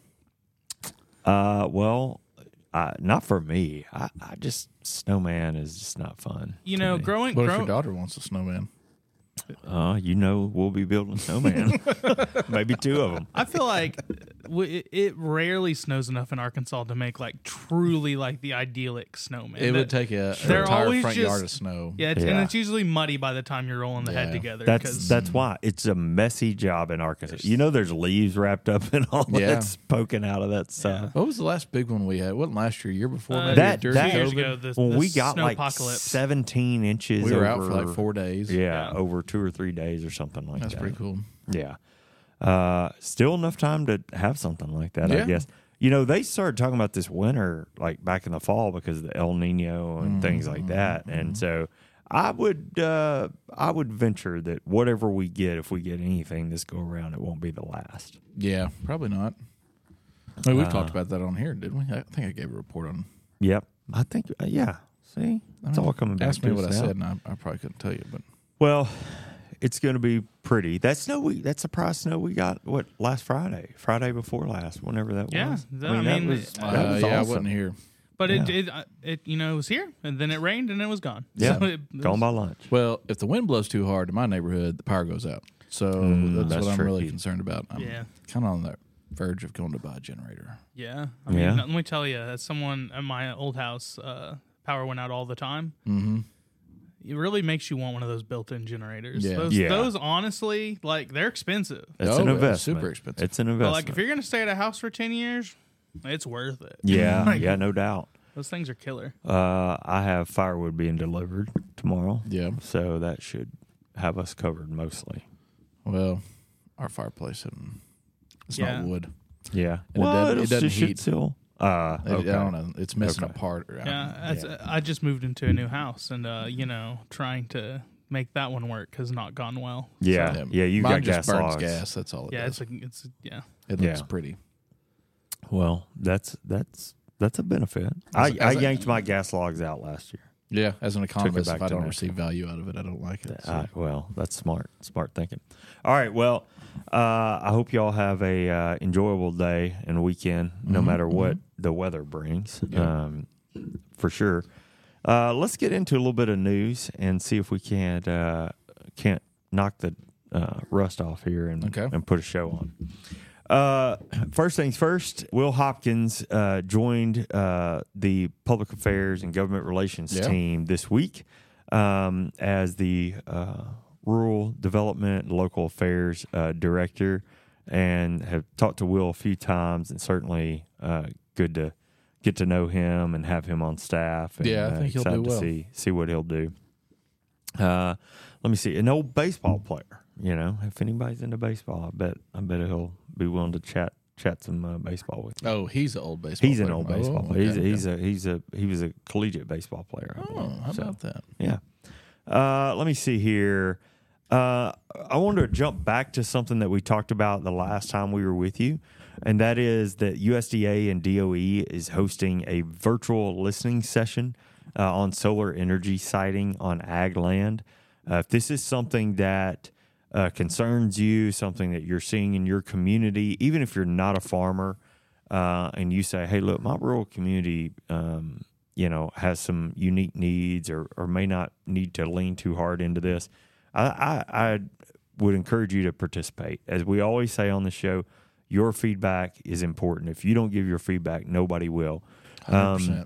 Uh, 1.26 1.68
well, 1.70 2.22
uh, 2.74 2.94
not 3.00 3.24
for 3.24 3.42
me. 3.42 3.86
I, 3.92 4.10
I 4.22 4.36
just 4.40 4.70
snowman 4.84 5.56
is 5.56 5.78
just 5.78 5.98
not 6.00 6.22
fun. 6.22 6.56
You 6.64 6.78
to 6.78 6.84
know, 6.84 6.98
me. 6.98 7.04
growing 7.04 7.36
What 7.36 7.44
if 7.44 7.48
grow, 7.50 7.58
your 7.58 7.68
daughter 7.68 7.94
wants 7.94 8.16
a 8.18 8.22
snowman? 8.22 8.70
Uh, 9.68 10.00
you 10.02 10.16
know, 10.16 10.50
we'll 10.54 10.72
be 10.72 10.84
building 10.86 11.16
a 11.16 11.18
snowman. 11.18 11.80
Maybe 12.50 12.76
two 12.76 13.02
of 13.02 13.14
them. 13.16 13.28
I 13.36 13.46
feel 13.46 13.66
like 13.66 13.98
w- 14.52 14.78
it- 14.78 14.88
it 14.92 15.14
rarely 15.18 15.74
snows 15.74 16.10
enough 16.10 16.32
in 16.32 16.38
Arkansas 16.40 16.84
to 16.84 16.94
make 16.96 17.20
like 17.20 17.42
truly 17.44 18.16
like 18.16 18.42
the 18.42 18.54
idyllic 18.54 19.18
snowman. 19.18 19.62
It 19.62 19.72
That- 19.72 19.80
would 19.80 19.90
take 19.90 20.12
a, 20.12 20.32
an 20.32 20.36
They're 20.48 20.62
entire 20.62 21.02
front 21.02 21.16
just- 21.16 21.18
yard 21.18 21.44
of 21.44 21.50
snow. 21.50 21.94
yeah, 21.98 22.12
it's, 22.12 22.22
and 22.24 22.40
it's 22.40 22.54
usually 22.54 22.84
muddy 22.84 23.18
by 23.18 23.34
the 23.34 23.42
time 23.42 23.68
you're 23.68 23.80
rolling 23.80 24.06
the 24.06 24.12
head 24.12 24.32
together. 24.32 24.66
That's 24.66 24.84
'cause- 24.84 25.08
that's 25.08 25.34
why 25.34 25.58
it's 25.62 25.86
a 25.86 25.96
messy 25.96 26.54
job 26.54 26.92
in 26.92 27.02
Arkansas. 27.02 27.38
You 27.42 27.58
know, 27.58 27.70
there's 27.72 27.92
leaves 27.92 28.38
wrapped 28.38 28.70
up 28.70 28.94
in 28.94 29.06
all 29.12 29.26
Yeah. 29.30 29.48
that's 29.48 29.78
poking 29.88 30.24
out 30.24 30.42
of 30.42 30.50
that 30.52 30.70
stuff. 30.72 31.16
What 31.16 31.26
was 31.26 31.38
the 31.38 31.44
last 31.46 31.72
big 31.72 31.90
one 31.90 32.06
we 32.06 32.20
had? 32.20 32.34
Wasn't 32.34 32.56
last 32.56 32.84
year? 32.86 32.94
Year 32.94 33.08
before? 33.08 33.38
Uh, 33.38 33.46
maybe 33.46 33.56
That- 33.56 33.82
during 33.82 33.96
that- 33.96 34.12
two 34.12 34.18
years 34.18 34.34
COVID? 34.34 34.38
ago. 34.38 34.56
The, 34.58 34.74
When 34.82 34.90
the 34.92 34.98
we 34.98 35.10
got 35.10 35.34
snow 35.34 35.44
like 35.44 35.58
apocalypse. 35.58 36.02
17 36.02 36.84
inches, 36.84 37.24
we 37.24 37.32
were 37.36 37.46
out 37.46 37.60
for 37.66 37.72
like 37.72 37.96
four 37.96 38.14
days. 38.14 38.52
Yeah, 38.52 38.92
Yeah. 38.92 38.98
over 38.98 39.24
two 39.24 39.40
or 39.40 39.50
three 39.50 39.72
days 39.72 40.04
or 40.06 40.10
something 40.12 40.46
like 40.48 40.62
that's 40.62 40.74
that. 40.76 40.82
That's 40.82 40.96
pretty 40.98 40.98
cool. 40.98 41.20
Yeah. 41.52 41.76
Uh, 42.42 42.90
still 43.00 43.36
enough 43.36 43.56
time 43.58 43.86
to 43.86 44.02
have 44.14 44.38
something 44.38 44.74
like 44.74 44.94
that, 44.94 45.12
I 45.12 45.26
guess. 45.26 45.46
You 45.80 45.90
know, 45.90 46.06
they 46.06 46.24
started 46.24 46.58
talking 46.58 46.76
about 46.76 46.94
this 46.94 47.10
winter 47.10 47.68
like 47.78 48.04
back 48.04 48.26
in 48.26 48.32
the 48.34 48.40
fall 48.40 48.72
because 48.72 48.98
of 49.00 49.04
the 49.04 49.16
El 49.18 49.34
Nino 49.34 50.00
and 50.00 50.22
things 50.22 50.46
Mm-hmm. 50.46 50.54
like 50.56 50.68
that. 50.68 51.06
And 51.08 51.38
so 51.38 51.70
I 52.10 52.32
would 52.32 52.78
uh, 52.80 53.30
I 53.56 53.72
would 53.72 53.92
venture 53.94 54.42
that 54.42 54.66
whatever 54.68 55.10
we 55.10 55.28
get, 55.30 55.58
if 55.58 55.72
we 55.72 55.82
get 55.82 56.00
anything 56.00 56.50
this 56.50 56.64
go 56.64 56.80
around, 56.80 57.14
it 57.14 57.22
won't 57.22 57.42
be 57.42 57.52
the 57.52 57.66
last. 57.66 58.20
Yeah, 58.38 58.70
probably 58.86 59.10
not. 59.10 59.34
I 60.46 60.50
mean, 60.50 60.58
we've 60.58 60.68
Uh, 60.68 60.72
talked 60.72 60.90
about 60.90 61.10
that 61.10 61.22
on 61.22 61.36
here, 61.36 61.54
didn't 61.54 61.78
we? 61.78 61.94
I 61.96 62.02
think 62.02 62.28
I 62.28 62.32
gave 62.32 62.52
a 62.52 62.56
report 62.56 62.90
on. 62.90 63.06
Yep. 63.40 63.66
I 63.94 64.04
think 64.04 64.32
uh, 64.40 64.46
yeah. 64.48 64.78
See? 65.16 65.42
It's 65.68 65.78
all 65.78 65.94
coming 65.94 66.18
back. 66.18 66.30
Ask 66.30 66.44
me 66.44 66.52
what 66.52 66.66
I 66.66 66.70
now. 66.70 66.80
said, 66.80 66.90
and 66.96 67.04
I, 67.04 67.16
I 67.26 67.36
probably 67.36 67.60
couldn't 67.60 67.80
tell 67.80 67.92
you. 67.92 68.04
But 68.12 68.22
Well, 68.60 68.88
it's 69.62 69.80
going 69.80 69.94
to 69.94 70.00
be 70.00 70.22
pretty. 70.44 70.78
That 70.80 70.98
snow 70.98 71.20
we 71.20 71.42
that 71.42 71.60
surprise 71.60 72.00
snow 72.00 72.18
we 72.18 72.34
got 72.34 72.66
what 72.66 72.88
last 73.00 73.24
Friday, 73.24 73.74
Friday 73.78 74.12
before 74.12 74.48
last, 74.48 74.82
whenever 74.84 75.14
that 75.14 75.32
Yeah, 75.34 75.52
was. 75.52 75.68
that- 75.72 75.92
I 75.92 75.96
that 76.04 76.20
mean, 76.20 76.28
was, 76.30 76.54
uh, 76.60 76.72
that 76.72 76.86
uh, 76.86 76.92
was 76.94 77.02
yeah, 77.04 77.18
I 77.18 77.22
wasn't 77.22 77.48
here. 77.48 77.74
But 78.18 78.30
it, 78.30 78.50
Yeah. 78.50 78.56
it, 78.56 78.70
uh, 78.70 78.84
it, 79.02 79.20
you 79.26 79.36
know, 79.38 79.54
it 79.54 79.56
was 79.56 79.68
here, 79.68 79.92
and 80.04 80.20
then 80.20 80.30
it 80.30 80.40
rained, 80.40 80.70
and 80.70 80.80
it 80.82 80.86
was 80.86 81.00
gone. 81.00 81.26
Yeah, 81.36 81.58
So 81.58 81.66
it, 81.66 81.80
it 81.94 82.02
gone 82.02 82.12
was- 82.14 82.20
by 82.22 82.30
lunch. 82.30 82.60
Well, 82.70 83.02
if 83.08 83.18
the 83.18 83.26
wind 83.26 83.48
blows 83.48 83.68
too 83.68 83.86
hard 83.88 84.10
in 84.10 84.16
my 84.16 84.26
neighborhood, 84.28 84.78
the 84.78 84.84
power 84.84 85.06
goes 85.06 85.26
out. 85.26 85.44
So 85.70 85.92
Mm, 85.92 86.36
that's, 86.36 86.50
that's 86.50 86.66
what 86.66 86.74
I'm 86.80 86.86
really 86.86 87.08
concerned 87.08 87.40
about. 87.42 87.66
I'm 87.72 87.80
Yeah. 87.82 88.04
kind 88.28 88.46
of 88.46 88.52
on 88.52 88.64
the 88.64 88.76
verge 89.12 89.44
of 89.44 89.54
going 89.54 89.72
to 89.72 89.80
buy 89.80 89.98
a 89.98 90.00
generator. 90.00 90.58
Yeah, 90.76 91.08
I 91.26 91.32
mean, 91.32 91.40
Yeah. 91.40 91.54
let 91.56 91.70
me 91.70 91.82
tell 91.82 92.06
you, 92.06 92.18
as 92.18 92.44
someone 92.44 92.92
at 92.94 93.04
my 93.04 93.34
old 93.34 93.56
house, 93.56 93.98
uh, 94.00 94.36
power 94.66 94.86
went 94.86 95.00
out 95.00 95.10
all 95.12 95.26
the 95.26 95.36
time. 95.36 95.74
Mm-hmm. 95.88 96.20
It 97.06 97.16
really 97.16 97.42
makes 97.42 97.70
you 97.72 97.78
want 97.78 97.94
one 97.96 98.04
of 98.04 98.10
those 98.10 98.22
built-in 98.24 98.66
generators. 98.68 99.24
Yeah. 99.26 99.36
Those, 99.38 99.54
Yeah. 99.58 99.70
those 99.70 99.96
honestly, 99.96 100.78
like, 100.84 101.14
they're 101.14 101.28
expensive. 101.28 101.86
It's 102.00 102.10
Oh, 102.10 102.20
an 102.20 102.28
yeah, 102.28 102.34
investment. 102.34 102.78
super 102.80 102.90
expensive. 102.90 103.24
It's 103.24 103.40
an 103.40 103.48
But 103.48 103.52
investment. 103.54 103.74
like, 103.74 103.90
if 103.90 103.98
you're 103.98 104.08
gonna 104.08 104.22
stay 104.22 104.42
at 104.42 104.48
a 104.48 104.56
house 104.56 104.78
for 104.80 104.90
ten 104.90 105.12
years, 105.12 105.56
it's 106.06 106.28
worth 106.28 106.62
it. 106.62 106.80
yeah, 106.84 107.24
Like, 107.24 107.42
yeah, 107.42 107.56
no 107.56 107.72
doubt. 107.72 108.10
those 108.36 108.50
things 108.50 108.70
are 108.70 108.76
killer. 108.76 109.14
Uh, 109.26 109.78
I 109.82 110.04
have 110.04 110.30
firewood 110.30 110.78
being 110.78 110.96
delivered 110.96 111.50
tomorrow, 111.76 112.22
Yeah. 112.28 112.52
so 112.60 113.00
that 113.00 113.22
should 113.24 113.50
have 113.96 114.18
us 114.18 114.34
covered 114.34 114.70
mostly. 114.70 115.26
Well, 115.86 116.22
our 116.78 116.88
fireplace 116.90 117.44
and 117.46 117.82
it's 118.48 118.58
Yeah. 118.60 118.78
not 118.82 118.86
wood. 118.88 119.14
Yeah, 119.52 119.80
And 119.96 119.98
it 119.98 120.00
well, 120.00 120.14
doesn't- 120.36 120.40
it 120.44 120.50
doesn't 120.50 120.70
should 120.70 120.88
heat. 120.90 121.00
still. 121.00 121.36
Uh, 121.62 121.98
okay. 122.08 122.30
I 122.30 122.34
don't 122.44 122.52
know. 122.52 122.74
It's 122.78 122.98
missing 122.98 123.24
Okay. 123.24 123.34
apart. 123.36 123.70
Or, 123.70 123.78
Yeah, 123.78 124.14
that's, 124.34 124.44
yeah. 124.44 124.58
I 124.66 124.80
just 124.80 125.04
moved 125.04 125.24
into 125.24 125.46
a 125.48 125.54
new 125.54 125.68
house, 125.68 126.10
and 126.12 126.26
uh, 126.26 126.46
you 126.48 126.66
know, 126.66 127.00
trying 127.10 127.46
to 127.50 127.84
make 128.10 128.34
that 128.34 128.52
one 128.52 128.68
work 128.68 128.96
has 128.96 129.12
not 129.12 129.36
gone 129.36 129.60
well. 129.62 129.90
Yeah, 130.02 130.34
So, 130.34 130.48
yeah, 130.52 130.66
you 130.66 130.82
got 130.82 131.02
just 131.02 131.20
gas 131.20 131.28
burns 131.28 131.40
logs. 131.54 131.64
gas. 131.64 131.94
That's 131.94 132.14
all 132.14 132.28
it 132.28 132.34
Yeah, 132.34 132.46
does. 132.46 132.60
it's 132.60 132.72
a, 132.72 132.76
it's 132.86 133.08
yeah. 133.24 133.42
it 133.70 133.80
looks 133.80 134.00
Yeah. 134.02 134.06
pretty. 134.08 134.36
Well, 135.50 135.88
that's 135.96 136.38
that's 136.46 136.94
that's 137.20 137.40
a 137.40 137.44
benefit. 137.44 137.84
As- 137.84 137.92
I, 138.16 138.28
as 138.30 138.40
I 138.56 138.60
a- 138.60 138.62
yanked 138.62 138.88
my 138.88 139.02
gas 139.02 139.34
logs 139.34 139.62
out 139.62 139.82
last 139.82 140.14
year. 140.14 140.24
Yeah, 140.54 140.74
as 140.82 140.98
an 140.98 141.04
economist, 141.06 141.50
if 141.50 141.62
I 141.62 141.70
don't 141.70 141.86
Nashville. 141.86 141.88
receive 141.88 142.14
value 142.14 142.46
out 142.50 142.60
of 142.60 142.68
it, 142.68 142.76
I 142.76 142.82
don't 142.82 143.02
like 143.02 143.26
it. 143.26 143.40
So. 143.46 143.52
Uh, 143.54 143.66
well, 143.74 144.08
that's 144.18 144.36
smart, 144.36 144.70
smart 144.82 145.12
thinking. 145.16 145.40
All 145.86 145.94
right, 145.94 146.14
well, 146.14 146.46
uh, 146.92 147.40
I 147.42 147.52
hope 147.52 147.72
y'all 147.72 147.94
have 147.94 148.22
a 148.22 148.50
uh, 148.50 148.78
enjoyable 148.82 149.32
day 149.32 149.78
and 149.86 150.04
weekend, 150.04 150.52
no 150.62 150.82
Mhm, 150.82 150.86
matter 150.86 151.08
what 151.08 151.38
the 151.62 151.74
weather 151.74 152.04
brings, 152.04 152.62
Yeah. 152.70 153.04
um, 153.06 153.28
for 153.98 154.10
sure. 154.10 154.44
Uh, 155.08 155.34
let's 155.34 155.58
get 155.58 155.72
into 155.74 155.96
a 155.96 155.98
little 156.00 156.14
bit 156.14 156.30
of 156.30 156.38
news 156.38 156.92
and 157.00 157.22
see 157.22 157.38
if 157.38 157.50
we 157.52 157.60
can't 157.60 158.08
uh, 158.08 158.50
can't 158.96 159.22
knock 159.52 159.80
the 159.80 159.96
uh, 160.32 160.60
rust 160.70 161.02
off 161.02 161.24
here 161.24 161.48
and 161.48 161.66
Okay. 161.66 161.88
and 161.92 162.06
put 162.06 162.20
a 162.20 162.22
show 162.22 162.52
on. 162.52 162.72
Uh, 163.50 163.98
first 164.32 164.56
things 164.56 164.78
first, 164.78 165.26
Will 165.34 165.52
Hopkins 165.54 166.24
uh, 166.32 166.62
joined 166.62 167.28
uh, 167.34 167.82
the 167.96 168.30
public 168.46 168.72
affairs 168.72 169.24
and 169.24 169.34
government 169.34 169.66
relations 169.66 170.16
Yeah. 170.16 170.28
team 170.28 170.66
this 170.66 170.90
week 170.90 171.26
um, 171.72 172.32
as 172.40 172.76
the 172.76 173.16
uh, 173.28 173.64
rural 174.06 174.56
development 174.60 175.24
and 175.26 175.32
local 175.34 175.66
affairs 175.66 176.26
uh, 176.34 176.54
director, 176.54 177.24
and 177.68 178.24
have 178.24 178.46
talked 178.56 178.78
to 178.78 178.86
Will 178.86 179.10
a 179.10 179.14
few 179.14 179.36
times, 179.36 179.92
and 179.92 180.00
certainly 180.00 180.66
uh, 180.80 181.08
good 181.36 181.56
to 181.56 181.74
get 182.24 182.36
to 182.38 182.46
know 182.46 182.68
him 182.68 183.16
and 183.16 183.26
have 183.26 183.46
him 183.46 183.62
on 183.62 183.78
staff. 183.78 184.38
And, 184.38 184.46
Yeah, 184.48 184.68
I 184.68 184.72
uh, 184.72 184.80
think 184.80 184.94
he'll 184.94 185.02
excited 185.02 185.24
do 185.24 185.30
well. 185.30 185.40
to 185.40 185.46
see 185.46 185.68
see 185.72 185.92
what 185.92 186.10
he'll 186.10 186.24
do. 186.24 186.52
Uh, 187.60 187.96
let 188.44 188.50
me 188.50 188.56
see, 188.56 188.78
an 188.78 188.88
old 188.88 189.14
baseball 189.14 189.60
player. 189.60 190.04
You 190.22 190.36
know, 190.36 190.58
if 190.64 190.82
anybody's 190.82 191.22
into 191.22 191.38
baseball, 191.38 191.86
I 191.88 191.90
bet 191.94 192.18
I 192.34 192.42
bet 192.42 192.60
he'll 192.62 192.94
be 193.18 193.28
willing 193.28 193.52
to 193.54 193.60
chat 193.60 193.94
chat 194.18 194.44
some 194.44 194.64
uh, 194.64 194.78
baseball 194.78 195.24
with. 195.24 195.36
you. 195.42 195.50
Oh, 195.50 195.66
he's 195.66 195.96
an 195.96 196.02
old 196.04 196.22
baseball. 196.22 196.48
He's 196.48 196.60
an 196.60 196.68
player. 196.68 196.76
old 196.76 196.86
Oh, 196.90 196.94
baseball. 196.94 197.28
okay, 197.32 197.44
he's 197.46 197.58
a, 197.58 197.62
he's 197.62 197.86
a 197.88 197.98
he's 197.98 198.26
a 198.28 198.42
he 198.56 198.66
was 198.68 198.82
a 198.84 198.94
collegiate 199.06 199.48
baseball 199.48 199.84
player. 199.90 200.16
I 200.18 200.22
Oh, 200.30 200.50
how 200.66 200.72
So, 200.74 200.82
about 200.84 201.00
that? 201.00 201.24
yeah. 201.40 201.58
Uh, 202.28 202.76
let 202.76 202.86
me 202.86 202.94
see 202.94 203.18
here. 203.20 203.80
Uh, 204.30 204.72
I 205.10 205.18
wanted 205.18 205.42
to 205.42 205.48
jump 205.50 205.84
back 205.84 206.14
to 206.14 206.24
something 206.24 206.60
that 206.60 206.70
we 206.70 206.80
talked 206.82 207.12
about 207.12 207.44
the 207.44 207.52
last 207.52 207.90
time 207.90 208.12
we 208.12 208.24
were 208.24 208.36
with 208.36 208.60
you, 208.62 208.80
and 209.24 209.40
that 209.40 209.58
is 209.58 209.96
that 209.96 210.22
USDA 210.22 210.90
and 210.90 211.02
DOE 211.02 211.66
is 211.74 211.90
hosting 211.90 212.44
a 212.48 212.62
virtual 212.62 213.42
listening 213.42 213.82
session 213.82 214.36
uh, 214.78 214.94
on 214.94 215.12
solar 215.12 215.54
energy 215.54 215.98
siting 215.98 216.56
on 216.60 216.82
ag 216.82 217.18
land. 217.18 217.64
Uh, 218.10 218.16
if 218.16 218.28
this 218.30 218.50
is 218.50 218.64
something 218.64 219.16
that 219.16 219.72
uh, 220.14 220.30
concerns 220.30 221.00
you, 221.00 221.32
something 221.32 221.72
that 221.72 221.84
you're 221.84 222.00
seeing 222.00 222.34
in 222.34 222.46
your 222.46 222.62
community, 222.62 223.38
even 223.40 223.62
if 223.62 223.76
you're 223.76 223.86
not 223.86 224.18
a 224.18 224.22
farmer, 224.22 224.78
uh, 225.30 225.72
and 225.76 225.94
you 225.94 226.04
say, 226.04 226.26
"Hey, 226.26 226.42
look, 226.42 226.62
my 226.62 226.76
rural 226.76 227.06
community, 227.06 227.72
um, 227.90 228.42
you 228.76 228.90
know, 228.90 229.12
has 229.16 229.40
some 229.40 229.72
unique 229.76 230.16
needs, 230.16 230.70
or 230.70 230.88
or 230.98 231.08
may 231.08 231.26
not 231.26 231.54
need 231.66 231.94
to 231.94 232.06
lean 232.06 232.36
too 232.36 232.56
hard 232.56 232.82
into 232.82 233.00
this," 233.00 233.30
I, 233.74 233.84
I, 233.84 234.24
I 234.28 234.60
would 235.18 235.36
encourage 235.36 235.74
you 235.74 235.84
to 235.84 235.94
participate. 235.94 236.60
As 236.68 236.84
we 236.84 237.00
always 237.00 237.32
say 237.32 237.50
on 237.50 237.64
the 237.64 237.72
show, 237.72 238.04
your 238.52 238.74
feedback 238.74 239.38
is 239.46 239.64
important. 239.64 240.10
If 240.10 240.26
you 240.26 240.34
don't 240.34 240.52
give 240.52 240.68
your 240.68 240.78
feedback, 240.78 241.26
nobody 241.26 241.70
will. 241.70 242.04
Um, 242.48 243.06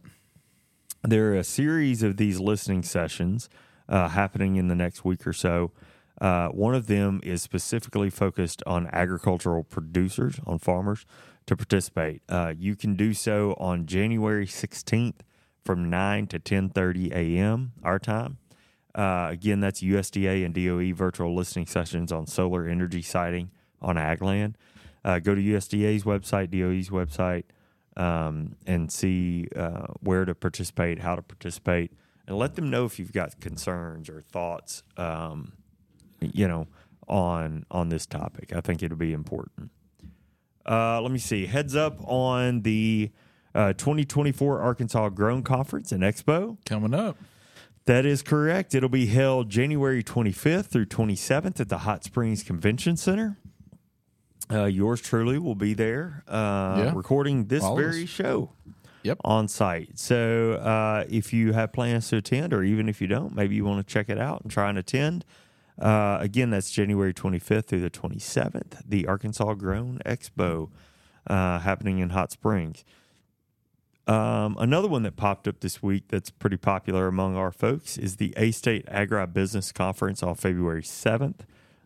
there 1.03 1.31
are 1.31 1.35
a 1.35 1.43
series 1.43 2.01
of 2.01 2.17
these 2.17 2.39
listening 2.39 2.81
sessions 2.81 3.47
uh, 3.87 4.09
happening 4.09 4.55
in 4.55 4.69
the 4.69 4.75
next 4.75 5.05
week 5.05 5.27
or 5.27 5.33
so. 5.33 5.71
Uh, 6.19 6.47
one 6.47 6.73
of 6.73 6.87
them 6.87 7.19
is 7.23 7.43
specifically 7.43 8.09
focused 8.09 8.63
on 8.65 8.89
agricultural 8.91 9.63
producers, 9.63 10.39
on 10.47 10.57
farmers 10.57 11.05
to 11.45 11.55
participate. 11.55 12.23
Uh, 12.27 12.53
you 12.57 12.75
can 12.75 12.95
do 12.95 13.13
so 13.13 13.53
on 13.59 13.85
January 13.85 14.47
16th 14.47 15.19
from 15.63 15.89
9 15.91 16.25
to 16.27 16.39
10:30 16.39 17.11
a.m. 17.11 17.73
our 17.83 17.99
time. 17.99 18.37
Uh, 18.95 19.27
again, 19.29 19.59
that's 19.59 19.81
USDA 19.81 20.43
and 20.43 20.55
DOE 20.55 20.95
virtual 20.95 21.35
listening 21.35 21.67
sessions 21.67 22.11
on 22.11 22.25
solar 22.25 22.65
energy 22.65 23.03
siting 23.03 23.51
on 23.81 23.97
ag 23.97 24.23
land. 24.23 24.57
Uh, 25.05 25.19
go 25.19 25.35
to 25.35 25.41
USDA's 25.41 26.03
website, 26.03 26.49
DOE's 26.49 26.89
website, 26.89 27.43
um, 27.95 28.55
and 28.65 28.91
see 28.91 29.47
uh, 29.55 29.85
where 29.99 30.25
to 30.25 30.33
participate, 30.33 30.99
how 30.99 31.15
to 31.15 31.21
participate, 31.21 31.93
and 32.27 32.37
let 32.37 32.55
them 32.55 32.71
know 32.71 32.85
if 32.85 32.97
you've 32.97 33.13
got 33.13 33.39
concerns 33.39 34.09
or 34.09 34.21
thoughts, 34.21 34.81
um, 34.97 35.53
you 36.19 36.47
know, 36.47 36.67
on 37.07 37.67
on 37.69 37.89
this 37.89 38.07
topic. 38.07 38.51
I 38.51 38.61
think 38.61 38.81
it'll 38.81 38.97
be 38.97 39.13
important. 39.13 39.69
Uh, 40.67 40.99
let 41.01 41.11
me 41.11 41.19
see. 41.19 41.45
Heads 41.45 41.75
up 41.75 41.99
on 42.03 42.63
the 42.63 43.11
uh, 43.53 43.73
2024 43.73 44.59
Arkansas 44.59 45.09
Grown 45.09 45.43
Conference 45.43 45.91
and 45.91 46.01
Expo. 46.01 46.57
Coming 46.65 46.95
up. 46.95 47.15
That 47.85 48.07
is 48.07 48.23
correct. 48.23 48.73
It'll 48.73 48.89
be 48.89 49.05
held 49.05 49.51
January 49.51 50.03
25th 50.03 50.65
through 50.65 50.87
27th 50.87 51.59
at 51.59 51.69
the 51.69 51.79
Hot 51.79 52.03
Springs 52.03 52.41
Convention 52.41 52.97
Center. 52.97 53.37
Uh, 54.51 54.65
yours 54.65 55.01
truly 55.01 55.39
will 55.39 55.55
be 55.55 55.73
there 55.73 56.23
uh, 56.27 56.75
Yeah. 56.85 56.93
recording 56.95 57.45
this 57.45 57.63
All 57.63 57.75
very 57.75 58.05
show 58.05 58.51
Yep. 59.03 59.19
on 59.23 59.47
site. 59.47 59.97
So 59.97 60.53
uh, 60.53 61.05
if 61.09 61.33
you 61.33 61.53
have 61.53 61.73
plans 61.73 62.09
to 62.09 62.17
attend, 62.17 62.53
or 62.53 62.63
even 62.63 62.87
if 62.89 63.01
you 63.01 63.07
don't, 63.07 63.35
maybe 63.35 63.55
you 63.55 63.65
want 63.65 63.85
to 63.85 63.91
check 63.93 64.09
it 64.09 64.17
out 64.19 64.41
and 64.41 64.51
try 64.51 64.69
and 64.69 64.77
attend. 64.77 65.25
Uh, 65.79 66.17
again, 66.21 66.51
that's 66.51 66.71
January 66.71 67.13
25th 67.13 67.65
through 67.65 67.81
the 67.81 67.89
27th, 67.89 68.81
the 68.87 69.05
Arkansas 69.07 69.53
Grown 69.55 69.99
Expo 70.05 70.69
uh, 71.27 71.59
happening 71.59 71.99
in 71.99 72.11
Hot 72.11 72.31
Springs. 72.31 72.83
Um, 74.07 74.55
another 74.59 74.87
one 74.87 75.01
that 75.03 75.15
popped 75.15 75.47
up 75.47 75.59
this 75.61 75.81
week 75.81 76.03
that's 76.09 76.29
pretty 76.29 76.57
popular 76.57 77.07
among 77.07 77.35
our 77.35 77.51
folks 77.51 77.97
is 77.97 78.17
the 78.17 78.33
A 78.37 78.51
State 78.51 78.85
Agribusiness 78.85 79.73
Conference 79.73 80.21
on 80.21 80.35
February 80.35 80.83
7th. 80.83 81.39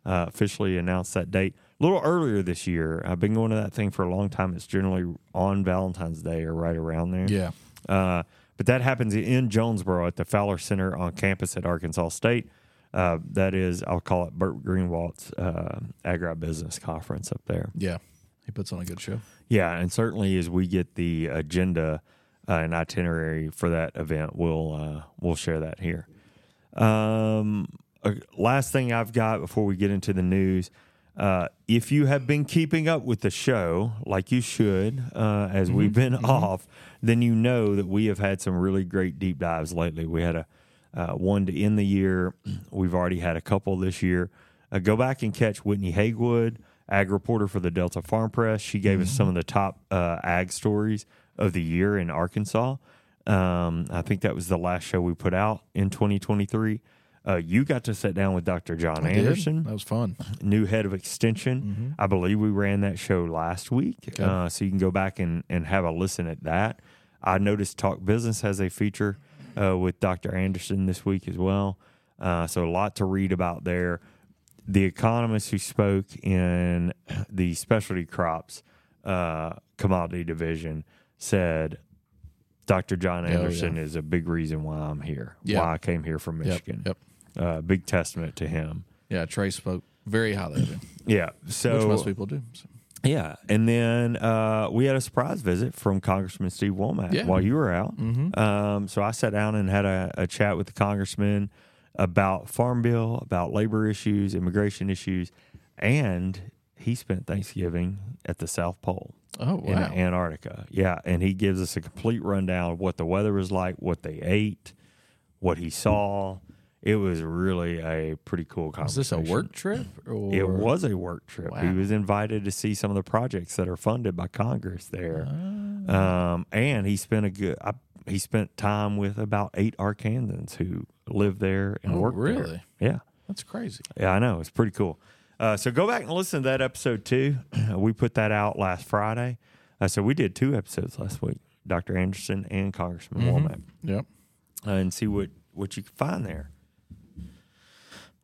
Uh, 0.06 0.26
officially 0.28 0.78
announced 0.78 1.14
that 1.14 1.30
date 1.32 1.56
a 1.80 1.84
little 1.84 2.02
earlier 2.04 2.42
this 2.42 2.68
year. 2.68 3.02
I've 3.06 3.20
been 3.20 3.34
going 3.34 3.52
to 3.52 3.56
that 3.56 3.74
thing 3.74 3.92
for 3.92 4.04
a 4.04 4.14
long 4.14 4.30
time. 4.30 4.56
It's 4.56 4.68
generally 4.68 5.16
on 5.34 5.64
Valentine's 5.64 6.22
Day 6.22 6.44
or 6.44 6.54
right 6.54 6.76
around 6.76 7.12
there. 7.12 7.28
Yeah. 7.30 7.52
Uh, 7.88 8.24
but 8.58 8.66
that 8.66 8.82
happens 8.82 9.16
in 9.16 9.50
Jonesboro 9.50 10.06
at 10.08 10.18
the 10.18 10.26
Fowler 10.26 10.58
Center 10.58 10.96
on 10.96 11.14
campus 11.14 11.56
at 11.56 11.66
Arkansas 11.66 12.10
State. 12.10 12.50
Uh, 12.94 13.20
that 13.32 13.54
is, 13.54 13.84
I'll 13.84 14.02
call 14.02 14.28
it 14.28 14.34
Burt 14.34 14.64
Greenwald's 14.64 15.32
uh, 15.34 15.80
agribusiness 16.04 16.82
conference 16.82 17.32
up 17.32 17.42
there. 17.46 17.70
Yeah. 17.76 18.00
He 18.46 18.52
puts 18.52 18.74
on 18.74 18.82
a 18.82 18.86
good 18.86 19.00
show. 19.00 19.22
Yeah, 19.48 19.78
and 19.78 19.92
certainly 19.92 20.38
as 20.38 20.50
we 20.50 20.68
get 20.68 20.96
the 20.96 21.28
agenda 21.28 22.02
uh, 22.48 22.54
and 22.54 22.74
itinerary 22.74 23.50
for 23.50 23.70
that 23.70 23.96
event, 23.96 24.36
we'll 24.36 24.74
uh, 24.74 25.04
we'll 25.20 25.36
share 25.36 25.60
that 25.60 25.80
here. 25.80 26.08
Um, 26.74 27.68
uh, 28.04 28.14
last 28.38 28.72
thing 28.72 28.92
I've 28.92 29.14
got 29.14 29.40
before 29.40 29.66
we 29.66 29.76
get 29.76 29.92
into 29.92 30.14
the 30.14 30.24
news. 30.24 30.72
Uh, 31.20 31.50
if 31.68 31.92
you 31.92 32.06
have 32.06 32.26
been 32.26 32.46
keeping 32.46 32.88
up 32.88 33.04
with 33.04 33.20
the 33.20 33.30
show 33.30 33.92
like 34.06 34.32
you 34.32 34.40
should, 34.40 35.04
uh, 35.14 35.50
as 35.52 35.70
we've 35.70 35.94
been 35.94 36.16
off, 36.16 36.66
then 37.04 37.22
you 37.22 37.36
know 37.36 37.76
that 37.76 37.88
we 37.88 38.06
have 38.06 38.20
had 38.20 38.40
some 38.40 38.58
really 38.58 38.86
great 38.86 39.20
deep 39.20 39.38
dives 39.38 39.74
lately. 39.74 40.06
We 40.06 40.22
had 40.22 40.38
a 40.38 40.48
uh, 40.96 41.14
one 41.14 41.46
to 41.46 41.58
end 41.58 41.78
the 41.78 41.86
year. 41.86 42.34
We've 42.72 42.96
already 42.96 43.20
had 43.20 43.36
a 43.36 43.42
couple 43.42 43.78
this 43.78 44.02
year. 44.02 44.30
Uh, 44.72 44.80
go 44.80 44.96
back 44.96 45.22
and 45.22 45.34
catch 45.34 45.66
Whitney 45.66 45.94
Haigwood, 45.94 46.58
ag 46.90 47.12
reporter 47.12 47.48
for 47.48 47.60
the 47.60 47.70
Delta 47.70 48.02
Farm 48.02 48.32
Press. 48.32 48.62
She 48.62 48.80
gave 48.80 49.02
us 49.02 49.12
some 49.12 49.28
of 49.28 49.36
the 49.36 49.44
top 49.44 49.80
uh, 49.92 50.18
ag 50.24 50.52
stories 50.52 51.06
of 51.38 51.54
the 51.54 51.62
year 51.62 51.98
in 51.98 52.10
Arkansas. 52.10 52.78
Um, 53.28 53.86
I 53.92 54.02
think 54.02 54.22
that 54.22 54.34
was 54.34 54.48
the 54.48 54.58
last 54.58 54.84
show 54.84 55.02
we 55.02 55.14
put 55.14 55.34
out 55.34 55.62
in 55.76 55.90
2023. 55.90 56.82
Uh, 57.28 57.36
you 57.36 57.66
got 57.66 57.84
to 57.84 57.94
sit 57.94 58.14
down 58.16 58.34
with 58.34 58.46
Dr. 58.46 58.76
John 58.76 59.06
I 59.06 59.14
did. 59.14 59.26
Anderson 59.26 59.64
That 59.64 59.74
was 59.74 59.84
fun. 59.84 60.16
new 60.42 60.66
head 60.66 60.86
of 60.86 60.94
extension. 60.94 61.96
I 62.00 62.08
believe 62.08 62.40
we 62.40 62.50
ran 62.50 62.82
that 62.82 62.98
show 62.98 63.26
last 63.26 63.72
week, 63.72 64.20
uh, 64.20 64.48
so 64.50 64.64
you 64.66 64.72
can 64.72 64.80
go 64.80 64.90
back 64.92 65.20
and, 65.20 65.44
and 65.50 65.68
have 65.68 65.84
a 65.86 65.92
listen 65.92 66.28
at 66.28 66.44
that. 66.44 66.80
I 67.22 67.38
noticed 67.38 67.78
Talk 67.78 68.04
Business 68.06 68.42
has 68.42 68.60
a 68.62 68.70
feature 68.70 69.18
uh, 69.60 69.78
with 69.78 70.00
Dr. 70.00 70.34
Anderson 70.34 70.86
this 70.86 71.06
week 71.06 71.28
as 71.28 71.38
well, 71.38 71.78
uh, 72.20 72.48
so 72.48 72.66
a 72.66 72.72
lot 72.72 72.96
to 72.98 73.06
read 73.06 73.32
about 73.34 73.66
there. 73.66 74.00
The 74.68 74.86
economist 74.86 75.50
who 75.52 75.58
spoke 75.58 76.06
in 76.24 76.94
the 77.30 77.54
specialty 77.56 78.06
crops 78.06 78.64
uh, 79.04 79.54
commodity 79.78 80.24
division 80.24 80.84
said 81.18 81.80
Dr. 82.70 82.96
John 82.98 83.24
yeah. 83.26 83.32
Anderson 83.32 83.80
is 83.80 83.96
a 83.96 84.02
big 84.04 84.28
reason 84.30 84.62
why 84.64 84.78
I'm 84.78 85.02
here, 85.02 85.36
Yeah. 85.44 85.60
why 85.62 85.74
I 85.74 85.78
came 85.80 86.04
here 86.04 86.20
from 86.20 86.38
Michigan. 86.38 86.84
Yep. 86.86 86.98
Uh, 87.36 87.62
big 87.62 87.88
testament 87.88 88.36
to 88.36 88.48
him. 88.48 88.84
Yeah. 89.10 89.26
Trey 89.26 89.50
spoke 89.50 89.84
very 90.06 90.36
highly 90.36 90.62
of 90.62 90.70
him, 90.70 90.82
Yeah. 91.08 91.30
So 91.48 91.78
which 91.80 91.88
most 91.88 92.06
people 92.06 92.28
do. 92.28 92.44
So. 92.54 92.68
Yeah, 93.04 93.38
and 93.48 93.68
then 93.68 94.18
uh, 94.18 94.68
we 94.72 94.86
had 94.86 94.96
a 94.96 95.02
surprise 95.02 95.42
visit 95.42 95.74
from 95.74 96.00
Congressman 96.00 96.50
Steve 96.52 96.74
Womack 96.74 97.12
Yeah. 97.14 97.26
while 97.26 97.42
you 97.42 97.56
were 97.56 97.72
out. 97.72 97.98
Mhm. 97.98 98.38
Um, 98.38 98.88
so 98.88 99.02
I 99.02 99.12
sat 99.12 99.32
down 99.32 99.56
and 99.56 99.68
had 99.70 99.86
a, 99.86 100.12
a 100.16 100.28
chat 100.28 100.56
with 100.56 100.68
the 100.68 100.74
congressman 100.74 101.50
about 101.96 102.50
farm 102.50 102.82
bill, 102.84 103.18
about 103.24 103.52
labor 103.52 103.88
issues, 103.88 104.36
immigration 104.36 104.90
issues, 104.92 105.32
and 105.78 106.52
he 106.76 106.94
spent 106.94 107.26
Thanksgiving 107.26 107.98
at 108.28 108.38
the 108.38 108.48
South 108.48 108.80
Pole 108.82 109.16
Oh, 109.40 109.60
in 109.60 109.74
wow. 109.76 109.92
Antarctica. 109.94 110.66
Yeah, 110.70 111.00
and 111.06 111.22
he 111.24 111.34
gives 111.34 111.62
us 111.62 111.78
a 111.78 111.82
complete 111.82 112.24
rundown 112.24 112.72
of 112.74 112.80
what 112.80 112.98
the 112.98 113.06
weather 113.06 113.32
was 113.34 113.52
like, 113.52 113.76
what 113.78 114.04
they 114.04 114.20
ate, 114.22 114.74
what 115.40 115.58
he 115.58 115.70
saw. 115.70 116.40
It 116.82 116.96
was 116.96 117.22
really 117.22 117.80
a 117.80 118.16
pretty 118.24 118.46
cool 118.46 118.68
Was 118.68 118.76
conversation. 118.76 119.22
this 119.24 119.30
a 119.30 119.34
work 119.34 119.52
trip? 119.52 119.86
Or? 120.08 120.34
It 120.34 120.48
was 120.48 120.84
a 120.86 120.96
work 120.98 121.26
trip. 121.28 121.54
He 121.58 121.70
was 121.70 121.92
invited 121.92 122.46
to 122.46 122.52
see 122.52 122.74
some 122.74 122.90
of 122.92 122.96
the 122.96 123.04
projects 123.04 123.56
that 123.58 123.68
are 123.68 123.76
funded 123.76 124.16
by 124.16 124.28
Congress 124.28 124.86
there, 124.88 125.28
um, 125.88 126.46
and 126.52 126.86
he 126.88 126.96
spent 126.98 127.26
a 127.26 127.30
good. 127.30 127.58
I, 127.62 127.74
he 128.08 128.18
spent 128.18 128.56
time 128.58 128.98
with 128.98 129.18
about 129.20 129.52
eight 129.56 129.76
Arkansans 129.78 130.56
who 130.56 130.86
live 131.08 131.40
there 131.40 131.78
and 131.84 131.96
Oh, 131.96 132.00
work 132.00 132.14
there. 132.16 132.24
really? 132.24 132.64
Yeah, 132.80 133.00
That's 133.28 133.44
crazy. 133.44 133.84
yeah, 134.00 134.12
I 134.12 134.20
know. 134.20 134.40
It's 134.40 134.50
pretty 134.50 134.72
cool. 134.72 135.00
Uh, 135.40 135.56
so 135.56 135.72
go 135.72 135.88
back 135.88 136.02
and 136.04 136.12
listen 136.12 136.44
to 136.44 136.50
that 136.50 136.62
episode 136.62 137.06
too. 137.06 137.38
we 137.76 137.94
put 137.94 138.14
that 138.16 138.32
out 138.32 138.60
last 138.60 138.86
Friday. 138.86 139.38
Uh, 139.80 139.88
so 139.88 140.02
we 140.04 140.14
did 140.14 140.36
two 140.36 140.56
episodes 140.56 141.00
last 141.00 141.22
week, 141.22 141.38
Dr. 141.66 141.98
Anderson 141.98 142.46
and 142.52 142.74
Congressman 142.74 143.24
Womack 143.24 143.62
Yep. 143.84 144.06
uh, 144.68 144.72
and 144.72 144.94
see 144.94 145.08
what 145.08 145.30
what 145.54 145.78
you 145.78 145.84
can 145.84 145.94
find 145.96 146.26
there. 146.26 146.52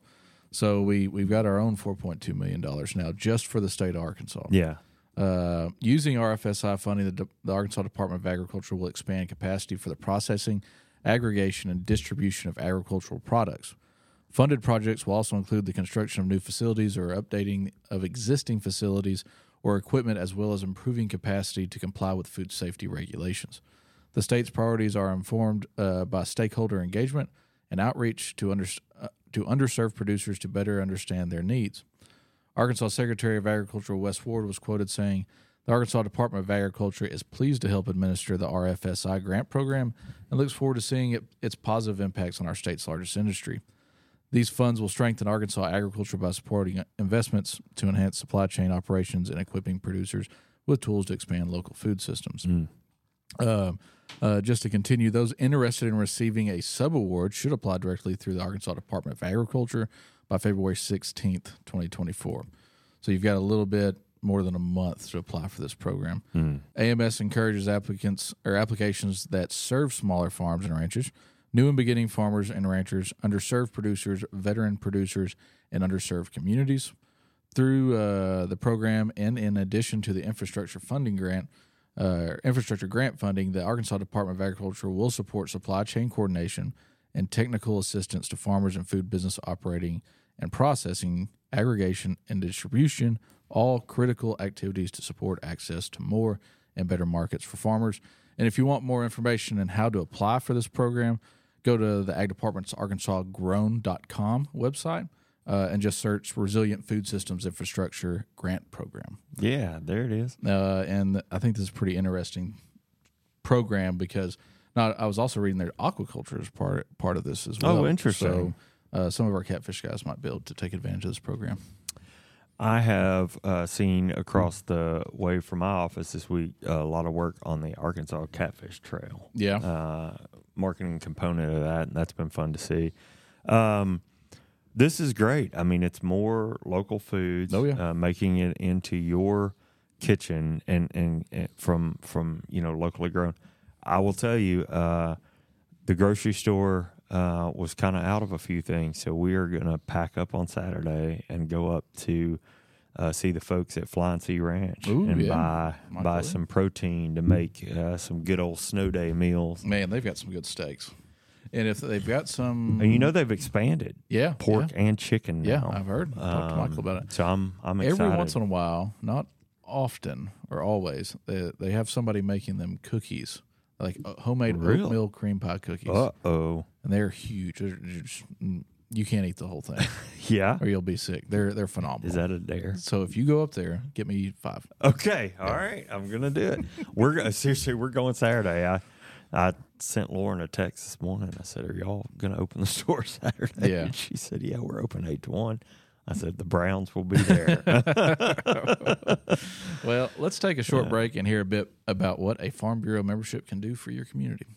So 0.51 0.83
we 0.83 1.07
we've 1.07 1.29
got 1.29 1.47
our 1.47 1.59
own 1.59 1.77
$4.2 1.77 2.35
million 2.35 2.61
now 2.97 3.13
just 3.13 3.47
for 3.47 3.61
the 3.61 3.69
state 3.69 3.95
of 3.95 4.03
Arkansas. 4.03 4.47
Yeah. 4.51 4.77
Uh, 5.17 5.71
using 5.81 6.17
RFSI 6.17 6.79
funding, 6.79 7.15
the, 7.15 7.27
the 7.45 7.53
Arkansas 7.53 7.83
Department 7.83 8.21
of 8.21 8.27
Agriculture 8.27 8.75
will 8.75 8.89
expand 8.89 9.29
capacity 9.29 9.77
for 9.77 9.89
the 9.89 9.97
processing, 9.97 10.63
aggregation, 11.05 11.71
and 11.71 11.87
distribution 11.87 12.51
of 12.51 12.59
agricultural 12.59 13.21
products. 13.21 13.75
Funded 14.29 14.63
projects 14.63 15.07
will 15.07 15.15
also 15.15 15.37
include 15.37 15.65
the 15.65 15.73
construction 15.73 16.21
of 16.21 16.27
new 16.27 16.41
facilities 16.41 16.99
or 16.99 17.17
updating 17.17 17.73
of 17.91 18.05
existing 18.05 18.61
facilities 18.61 19.25
or 19.67 19.77
equipment, 19.77 20.17
as 20.17 20.33
well 20.33 20.53
as 20.53 20.63
improving 20.63 21.09
capacity 21.09 21.67
to 21.67 21.81
comply 21.81 22.13
with 22.13 22.29
food 22.29 22.53
safety 22.53 22.87
regulations. 22.87 23.61
The 24.13 24.23
state's 24.23 24.49
priorities 24.49 24.95
are 24.95 25.13
informed 25.13 25.67
uh, 25.77 26.05
by 26.05 26.23
stakeholder 26.23 26.81
engagement 26.81 27.31
and 27.69 27.81
outreach 27.81 28.37
to, 28.37 28.53
under, 28.53 28.67
uh, 29.01 29.09
to 29.33 29.43
underserved 29.43 29.97
producers 29.97 30.39
to 30.39 30.49
better 30.49 30.81
understand 30.81 31.33
their 31.33 31.43
needs. 31.43 31.83
Arkansas 32.55 32.89
Secretary 32.89 33.37
of 33.37 33.45
Agriculture 33.49 33.97
Wes 33.97 34.25
Ward 34.25 34.47
was 34.47 34.61
quoted 34.61 34.89
saying, 34.89 35.27
The 35.65 35.73
Arkansas 35.73 36.05
Department 36.05 36.45
of 36.45 36.51
Agriculture 36.51 37.05
is 37.05 37.25
pleased 37.25 37.61
to 37.63 37.69
help 37.69 37.89
administer 37.89 38.37
the 38.37 38.47
RFSI 38.47 39.25
grant 39.25 39.51
program 39.51 39.95
and 40.31 40.39
looks 40.39 40.53
forward 40.53 40.75
to 40.75 40.81
seeing 40.81 41.11
it, 41.11 41.25
its 41.43 41.57
positive 41.57 42.01
impacts 42.01 42.41
on 42.41 42.47
our 42.47 42.55
state's 42.55 42.87
largest 42.87 43.17
industry. 43.17 43.61
These 44.33 44.49
funds 44.49 44.81
will 44.81 44.89
strengthen 44.89 45.29
Arkansas 45.29 45.65
agriculture 45.67 46.17
by 46.17 46.33
supporting 46.33 46.83
investments 46.99 47.61
to 47.77 47.89
enhance 47.89 48.19
supply 48.19 48.47
chain 48.47 48.73
operations 48.73 49.31
and 49.31 49.41
equipping 49.41 49.79
producers 49.79 50.29
with 50.67 50.81
tools 50.81 51.07
to 51.07 51.13
expand 51.13 51.51
local 51.51 51.75
food 51.75 52.01
systems. 52.01 52.45
Uh, 53.39 53.73
uh, 54.23 54.41
just 54.41 54.63
to 54.63 54.69
continue, 54.69 55.11
those 55.11 55.35
interested 55.39 55.87
in 55.89 55.97
receiving 55.97 56.49
a 56.49 56.59
subaward 56.59 57.33
should 57.33 57.53
apply 57.53 57.79
directly 57.79 58.15
through 58.15 58.35
the 58.35 58.41
Arkansas 58.43 58.75
Department 58.75 59.17
of 59.17 59.23
Agriculture 59.23 59.89
by 60.29 60.39
February 60.39 60.75
16th, 60.75 61.53
2024. 61.67 62.45
So 63.01 63.13
you've 63.13 63.23
got 63.23 63.37
a 63.37 63.41
little 63.41 63.67
bit 63.67 63.97
more 64.23 64.43
than 64.43 64.57
a 64.57 64.61
month 64.61 65.11
to 65.11 65.19
apply 65.19 65.49
for 65.49 65.61
this 65.61 65.75
program. 65.75 66.23
AMS 66.77 67.21
encourages 67.21 67.69
applicants 67.69 68.35
or 68.45 68.57
applications 68.57 69.25
that 69.27 69.53
serve 69.53 69.93
smaller 69.93 70.31
farms 70.31 70.65
and 70.65 70.77
ranches, 70.77 71.13
new 71.57 71.69
and 71.69 71.77
beginning 71.77 72.07
farmers 72.07 72.51
and 72.51 72.69
ranchers, 72.69 73.15
underserved 73.25 73.73
producers, 73.73 74.23
veteran 74.31 74.77
producers, 74.77 75.35
and 75.73 75.83
underserved 75.83 76.31
communities. 76.31 76.93
Through 77.55 77.97
uh, 77.97 78.45
the 78.45 78.59
program, 78.59 79.11
and 79.17 79.39
in 79.39 79.57
addition 79.57 80.03
to 80.03 80.13
the 80.13 80.23
infrastructure 80.23 80.79
funding 80.79 81.17
grant, 81.17 81.49
uh, 81.97 82.35
infrastructure 82.45 82.87
grant 82.87 83.19
funding, 83.19 83.53
the 83.53 83.65
Arkansas 83.65 83.97
Department 83.97 84.39
of 84.39 84.43
Agriculture 84.47 84.91
will 84.91 85.11
support 85.11 85.49
supply 85.49 85.83
chain 85.83 86.11
coordination 86.11 86.75
and 87.15 87.31
technical 87.31 87.79
assistance 87.79 88.29
to 88.29 88.37
farmers 88.37 88.77
and 88.77 88.87
food 88.87 89.09
business 89.09 89.41
operating 89.47 90.03
and 90.39 90.53
processing, 90.53 91.31
aggregation, 91.51 92.19
and 92.29 92.43
distribution, 92.43 93.19
all 93.49 93.81
critical 93.81 94.37
activities 94.39 94.91
to 94.91 95.01
support 95.01 95.39
access 95.43 95.89
to 95.89 96.03
more 96.03 96.39
and 96.77 96.87
better 96.87 97.07
markets 97.07 97.45
for 97.45 97.57
farmers. 97.57 98.03
And 98.37 98.47
if 98.47 98.59
you 98.59 98.67
want 98.67 98.85
more 98.85 99.03
information 99.03 99.59
on 99.59 99.69
how 99.69 99.89
to 99.89 100.01
apply 100.01 100.41
for 100.41 100.53
this 100.53 100.69
program, 100.69 101.19
go 101.67 101.77
to 101.77 102.03
the 102.03 102.17
Ag 102.17 102.29
Department's 102.29 102.73
ArkansasGrown.com 102.75 104.49
website 104.55 105.09
uh, 105.47 105.69
and 105.71 105.83
just 105.83 105.99
search 105.99 106.37
Resilient 106.37 106.85
Food 106.85 107.07
Systems 107.07 107.45
Infrastructure 107.45 108.27
Grant 108.37 108.71
Program. 108.71 109.19
Yeah, 109.39 109.81
there 109.83 110.05
it 110.05 110.13
is. 110.13 110.37
Uh, 110.47 110.85
and 110.87 111.23
I 111.31 111.39
think 111.39 111.57
this 111.57 111.65
is 111.65 111.71
a 111.71 111.73
pretty 111.73 111.97
interesting 111.97 112.55
program 113.43 113.97
because 113.97 114.39
now 114.75 114.93
I 114.93 115.07
was 115.07 115.19
also 115.19 115.41
reading 115.41 115.59
that 115.59 115.77
aquaculture 115.77 116.41
is 116.41 116.51
part 116.51 116.87
part 116.99 117.17
of 117.17 117.25
this 117.25 117.47
as 117.47 117.59
well. 117.61 117.79
Oh, 117.79 117.87
interesting. 117.87 118.55
So 118.93 118.99
uh, 118.99 119.11
some 119.11 119.27
of 119.27 119.35
our 119.35 119.43
catfish 119.43 119.83
guys 119.83 120.07
might 120.07 120.23
be 120.23 120.29
able 120.29 120.41
to 120.41 120.55
take 120.55 120.73
advantage 120.73 121.05
of 121.05 121.11
this 121.11 121.19
program. 121.19 121.59
I 122.59 122.81
have 122.81 123.39
uh, 123.45 123.67
seen 123.67 124.11
across 124.13 124.63
the 124.63 125.05
way 125.13 125.41
from 125.41 125.59
my 125.59 125.67
office 125.67 126.13
this 126.13 126.31
week 126.31 126.53
a 126.65 126.85
lot 126.85 127.07
of 127.07 127.13
work 127.13 127.37
on 127.43 127.61
the 127.61 127.75
Arkansas 127.77 128.27
Catfish 128.33 128.81
Trail. 128.81 129.31
Yeah. 129.35 129.59
Uh, 129.59 130.17
marketing 130.55 130.99
component 130.99 131.53
of 131.53 131.63
that, 131.63 131.89
and 131.89 131.93
that's 131.97 132.13
been 132.13 132.31
fun 132.31 132.53
to 132.55 132.59
see. 132.59 132.93
Um, 133.47 134.01
this 134.75 135.01
is 135.01 135.13
great. 135.13 135.57
I 135.57 135.63
mean, 135.63 135.83
it's 135.83 136.03
more 136.03 136.59
local 136.65 136.99
foods. 136.99 137.53
Oh, 137.53 137.65
yeah. 137.65 137.91
uh, 137.91 137.95
making 137.95 138.39
it 138.39 138.57
into 138.59 138.97
your 138.97 139.55
kitchen 139.99 140.63
and, 140.67 140.91
and 140.95 141.25
and 141.33 141.49
from 141.57 141.99
from 142.03 142.43
you 142.49 142.61
know 142.61 142.73
locally 142.73 143.11
grown. 143.11 143.35
I 143.83 143.99
will 143.99 144.13
tell 144.13 144.37
you, 144.37 144.65
uh, 144.65 145.17
the 145.87 145.95
grocery 145.95 146.33
store 146.33 146.93
uh, 147.11 147.51
was 147.55 147.75
kind 147.75 147.97
of 147.97 148.03
out 148.05 148.23
of 148.23 148.33
a 148.33 148.39
few 148.39 148.63
things, 148.63 149.01
so 149.01 149.15
we 149.15 149.35
are 149.35 149.47
going 149.47 149.65
to 149.71 149.79
pack 149.79 150.17
up 150.19 150.35
on 150.35 150.47
Saturday 150.47 151.25
and 151.29 151.49
go 151.49 151.71
up 151.71 151.85
to 151.99 152.39
uh, 152.99 153.13
see 153.13 153.31
the 153.31 153.41
folks 153.41 153.77
at 153.77 153.89
Flying 153.89 154.21
C 154.21 154.41
Ranch 154.41 154.89
Ooh, 154.89 155.09
and 155.09 155.21
yeah. 155.21 155.29
buy 155.35 155.75
Might 155.91 156.03
buy 156.05 156.21
some 156.23 156.47
protein 156.47 157.15
to 157.15 157.23
make 157.23 157.65
uh, 157.77 157.97
some 157.99 158.25
good 158.25 158.41
old 158.41 158.59
snow 158.59 158.91
day 158.91 159.13
meals. 159.13 159.65
Man, 159.65 159.91
they've 159.91 160.03
got 160.05 160.17
some 160.19 160.31
good 160.31 160.47
steaks. 160.47 160.91
And 161.53 161.69
if 161.69 161.79
they've 161.79 162.05
got 162.05 162.29
some, 162.29 162.81
And 162.83 162.93
you 162.93 162.99
know 162.99 163.11
they've 163.13 163.31
expanded 163.31 163.97
yeah, 164.09 164.35
pork 164.39 164.73
yeah, 164.73 164.79
and 164.81 164.99
chicken. 164.99 165.45
yeah. 165.45 165.63
I've 165.69 165.87
heard. 165.87 166.13
Talked 166.15 166.51
to 166.51 166.57
Michael 166.57 166.73
Um, 166.75 166.79
about 166.81 167.03
it. 167.05 167.13
So 167.13 167.25
I'm 167.25 167.55
I'm 167.63 167.81
excited. 167.81 168.03
Every 168.05 168.17
once 168.17 168.35
in 168.35 168.43
a 168.43 168.47
while, 168.47 168.95
not 169.01 169.27
often 169.65 170.31
or 170.51 170.63
always, 170.63 171.17
they, 171.27 171.53
they 171.61 171.71
have 171.71 171.89
somebody 171.91 172.21
making 172.23 172.57
them 172.59 172.79
cookies, 172.83 173.43
like 173.79 173.99
uh, 174.05 174.15
homemade 174.23 174.57
Really? 174.57 174.83
oatmeal 174.85 175.09
cream 175.09 175.39
pie 175.41 175.59
cookies, 175.59 175.89
uh 175.91 176.11
oh, 176.25 176.65
and 176.87 176.95
they're 176.95 177.09
huge. 177.09 177.59
They're 177.59 177.77
just, 178.01 178.23
you 178.91 179.05
can't 179.05 179.27
eat 179.27 179.39
the 179.39 179.49
whole 179.49 179.61
thing, 179.61 179.85
yeah. 180.29 180.57
or 180.61 180.69
you'll 180.69 180.83
be 180.83 180.97
sick. 180.97 181.25
They're 181.29 181.53
they're 181.53 181.67
phenomenal. 181.67 182.07
Is 182.07 182.15
that 182.15 182.31
a 182.31 182.39
dare? 182.39 182.77
so 182.79 183.03
if 183.03 183.17
you 183.17 183.25
go 183.25 183.43
up 183.43 183.55
there, 183.55 183.83
get 183.95 184.07
me 184.07 184.33
five. 184.41 184.65
Okay, 184.85 185.35
all 185.41 185.53
right. 185.53 185.85
I'm 185.91 186.09
gonna 186.09 186.31
do 186.31 186.47
it. 186.47 186.61
We're 186.95 187.33
seriously, 187.33 187.75
we're 187.75 187.89
going 187.89 188.15
Saturday. 188.15 188.65
I 188.65 188.81
I 189.33 189.55
sent 189.81 190.13
Lauren 190.13 190.41
a 190.41 190.47
text 190.47 190.85
this 190.85 191.03
morning. 191.03 191.35
I 191.41 191.43
said, 191.43 191.69
"Are 191.69 191.75
y'all 191.75 192.09
gonna 192.17 192.39
open 192.39 192.61
the 192.61 192.67
store 192.79 193.03
Saturday?" 193.03 193.73
Yeah. 193.73 193.87
And 193.87 193.95
she 193.95 194.17
said, 194.17 194.43
"Yeah, 194.43 194.59
we're 194.59 194.81
open 194.81 195.09
eight 195.09 195.23
to 195.23 195.33
one." 195.33 195.61
I 196.07 196.15
said, 196.15 196.39
"The 196.39 196.45
Browns 196.45 196.95
will 196.95 197.03
be 197.03 197.17
there." 197.17 197.65
Well, 199.85 200.11
let's 200.19 200.39
take 200.41 200.59
a 200.59 200.63
short 200.65 200.89
break 200.89 201.15
and 201.15 201.29
hear 201.29 201.41
a 201.41 201.45
bit 201.45 201.71
about 201.87 202.19
what 202.19 202.43
a 202.43 202.51
Farm 202.51 202.81
Bureau 202.81 203.03
membership 203.05 203.47
can 203.47 203.61
do 203.61 203.75
for 203.77 203.93
your 203.93 204.05
community. 204.05 204.57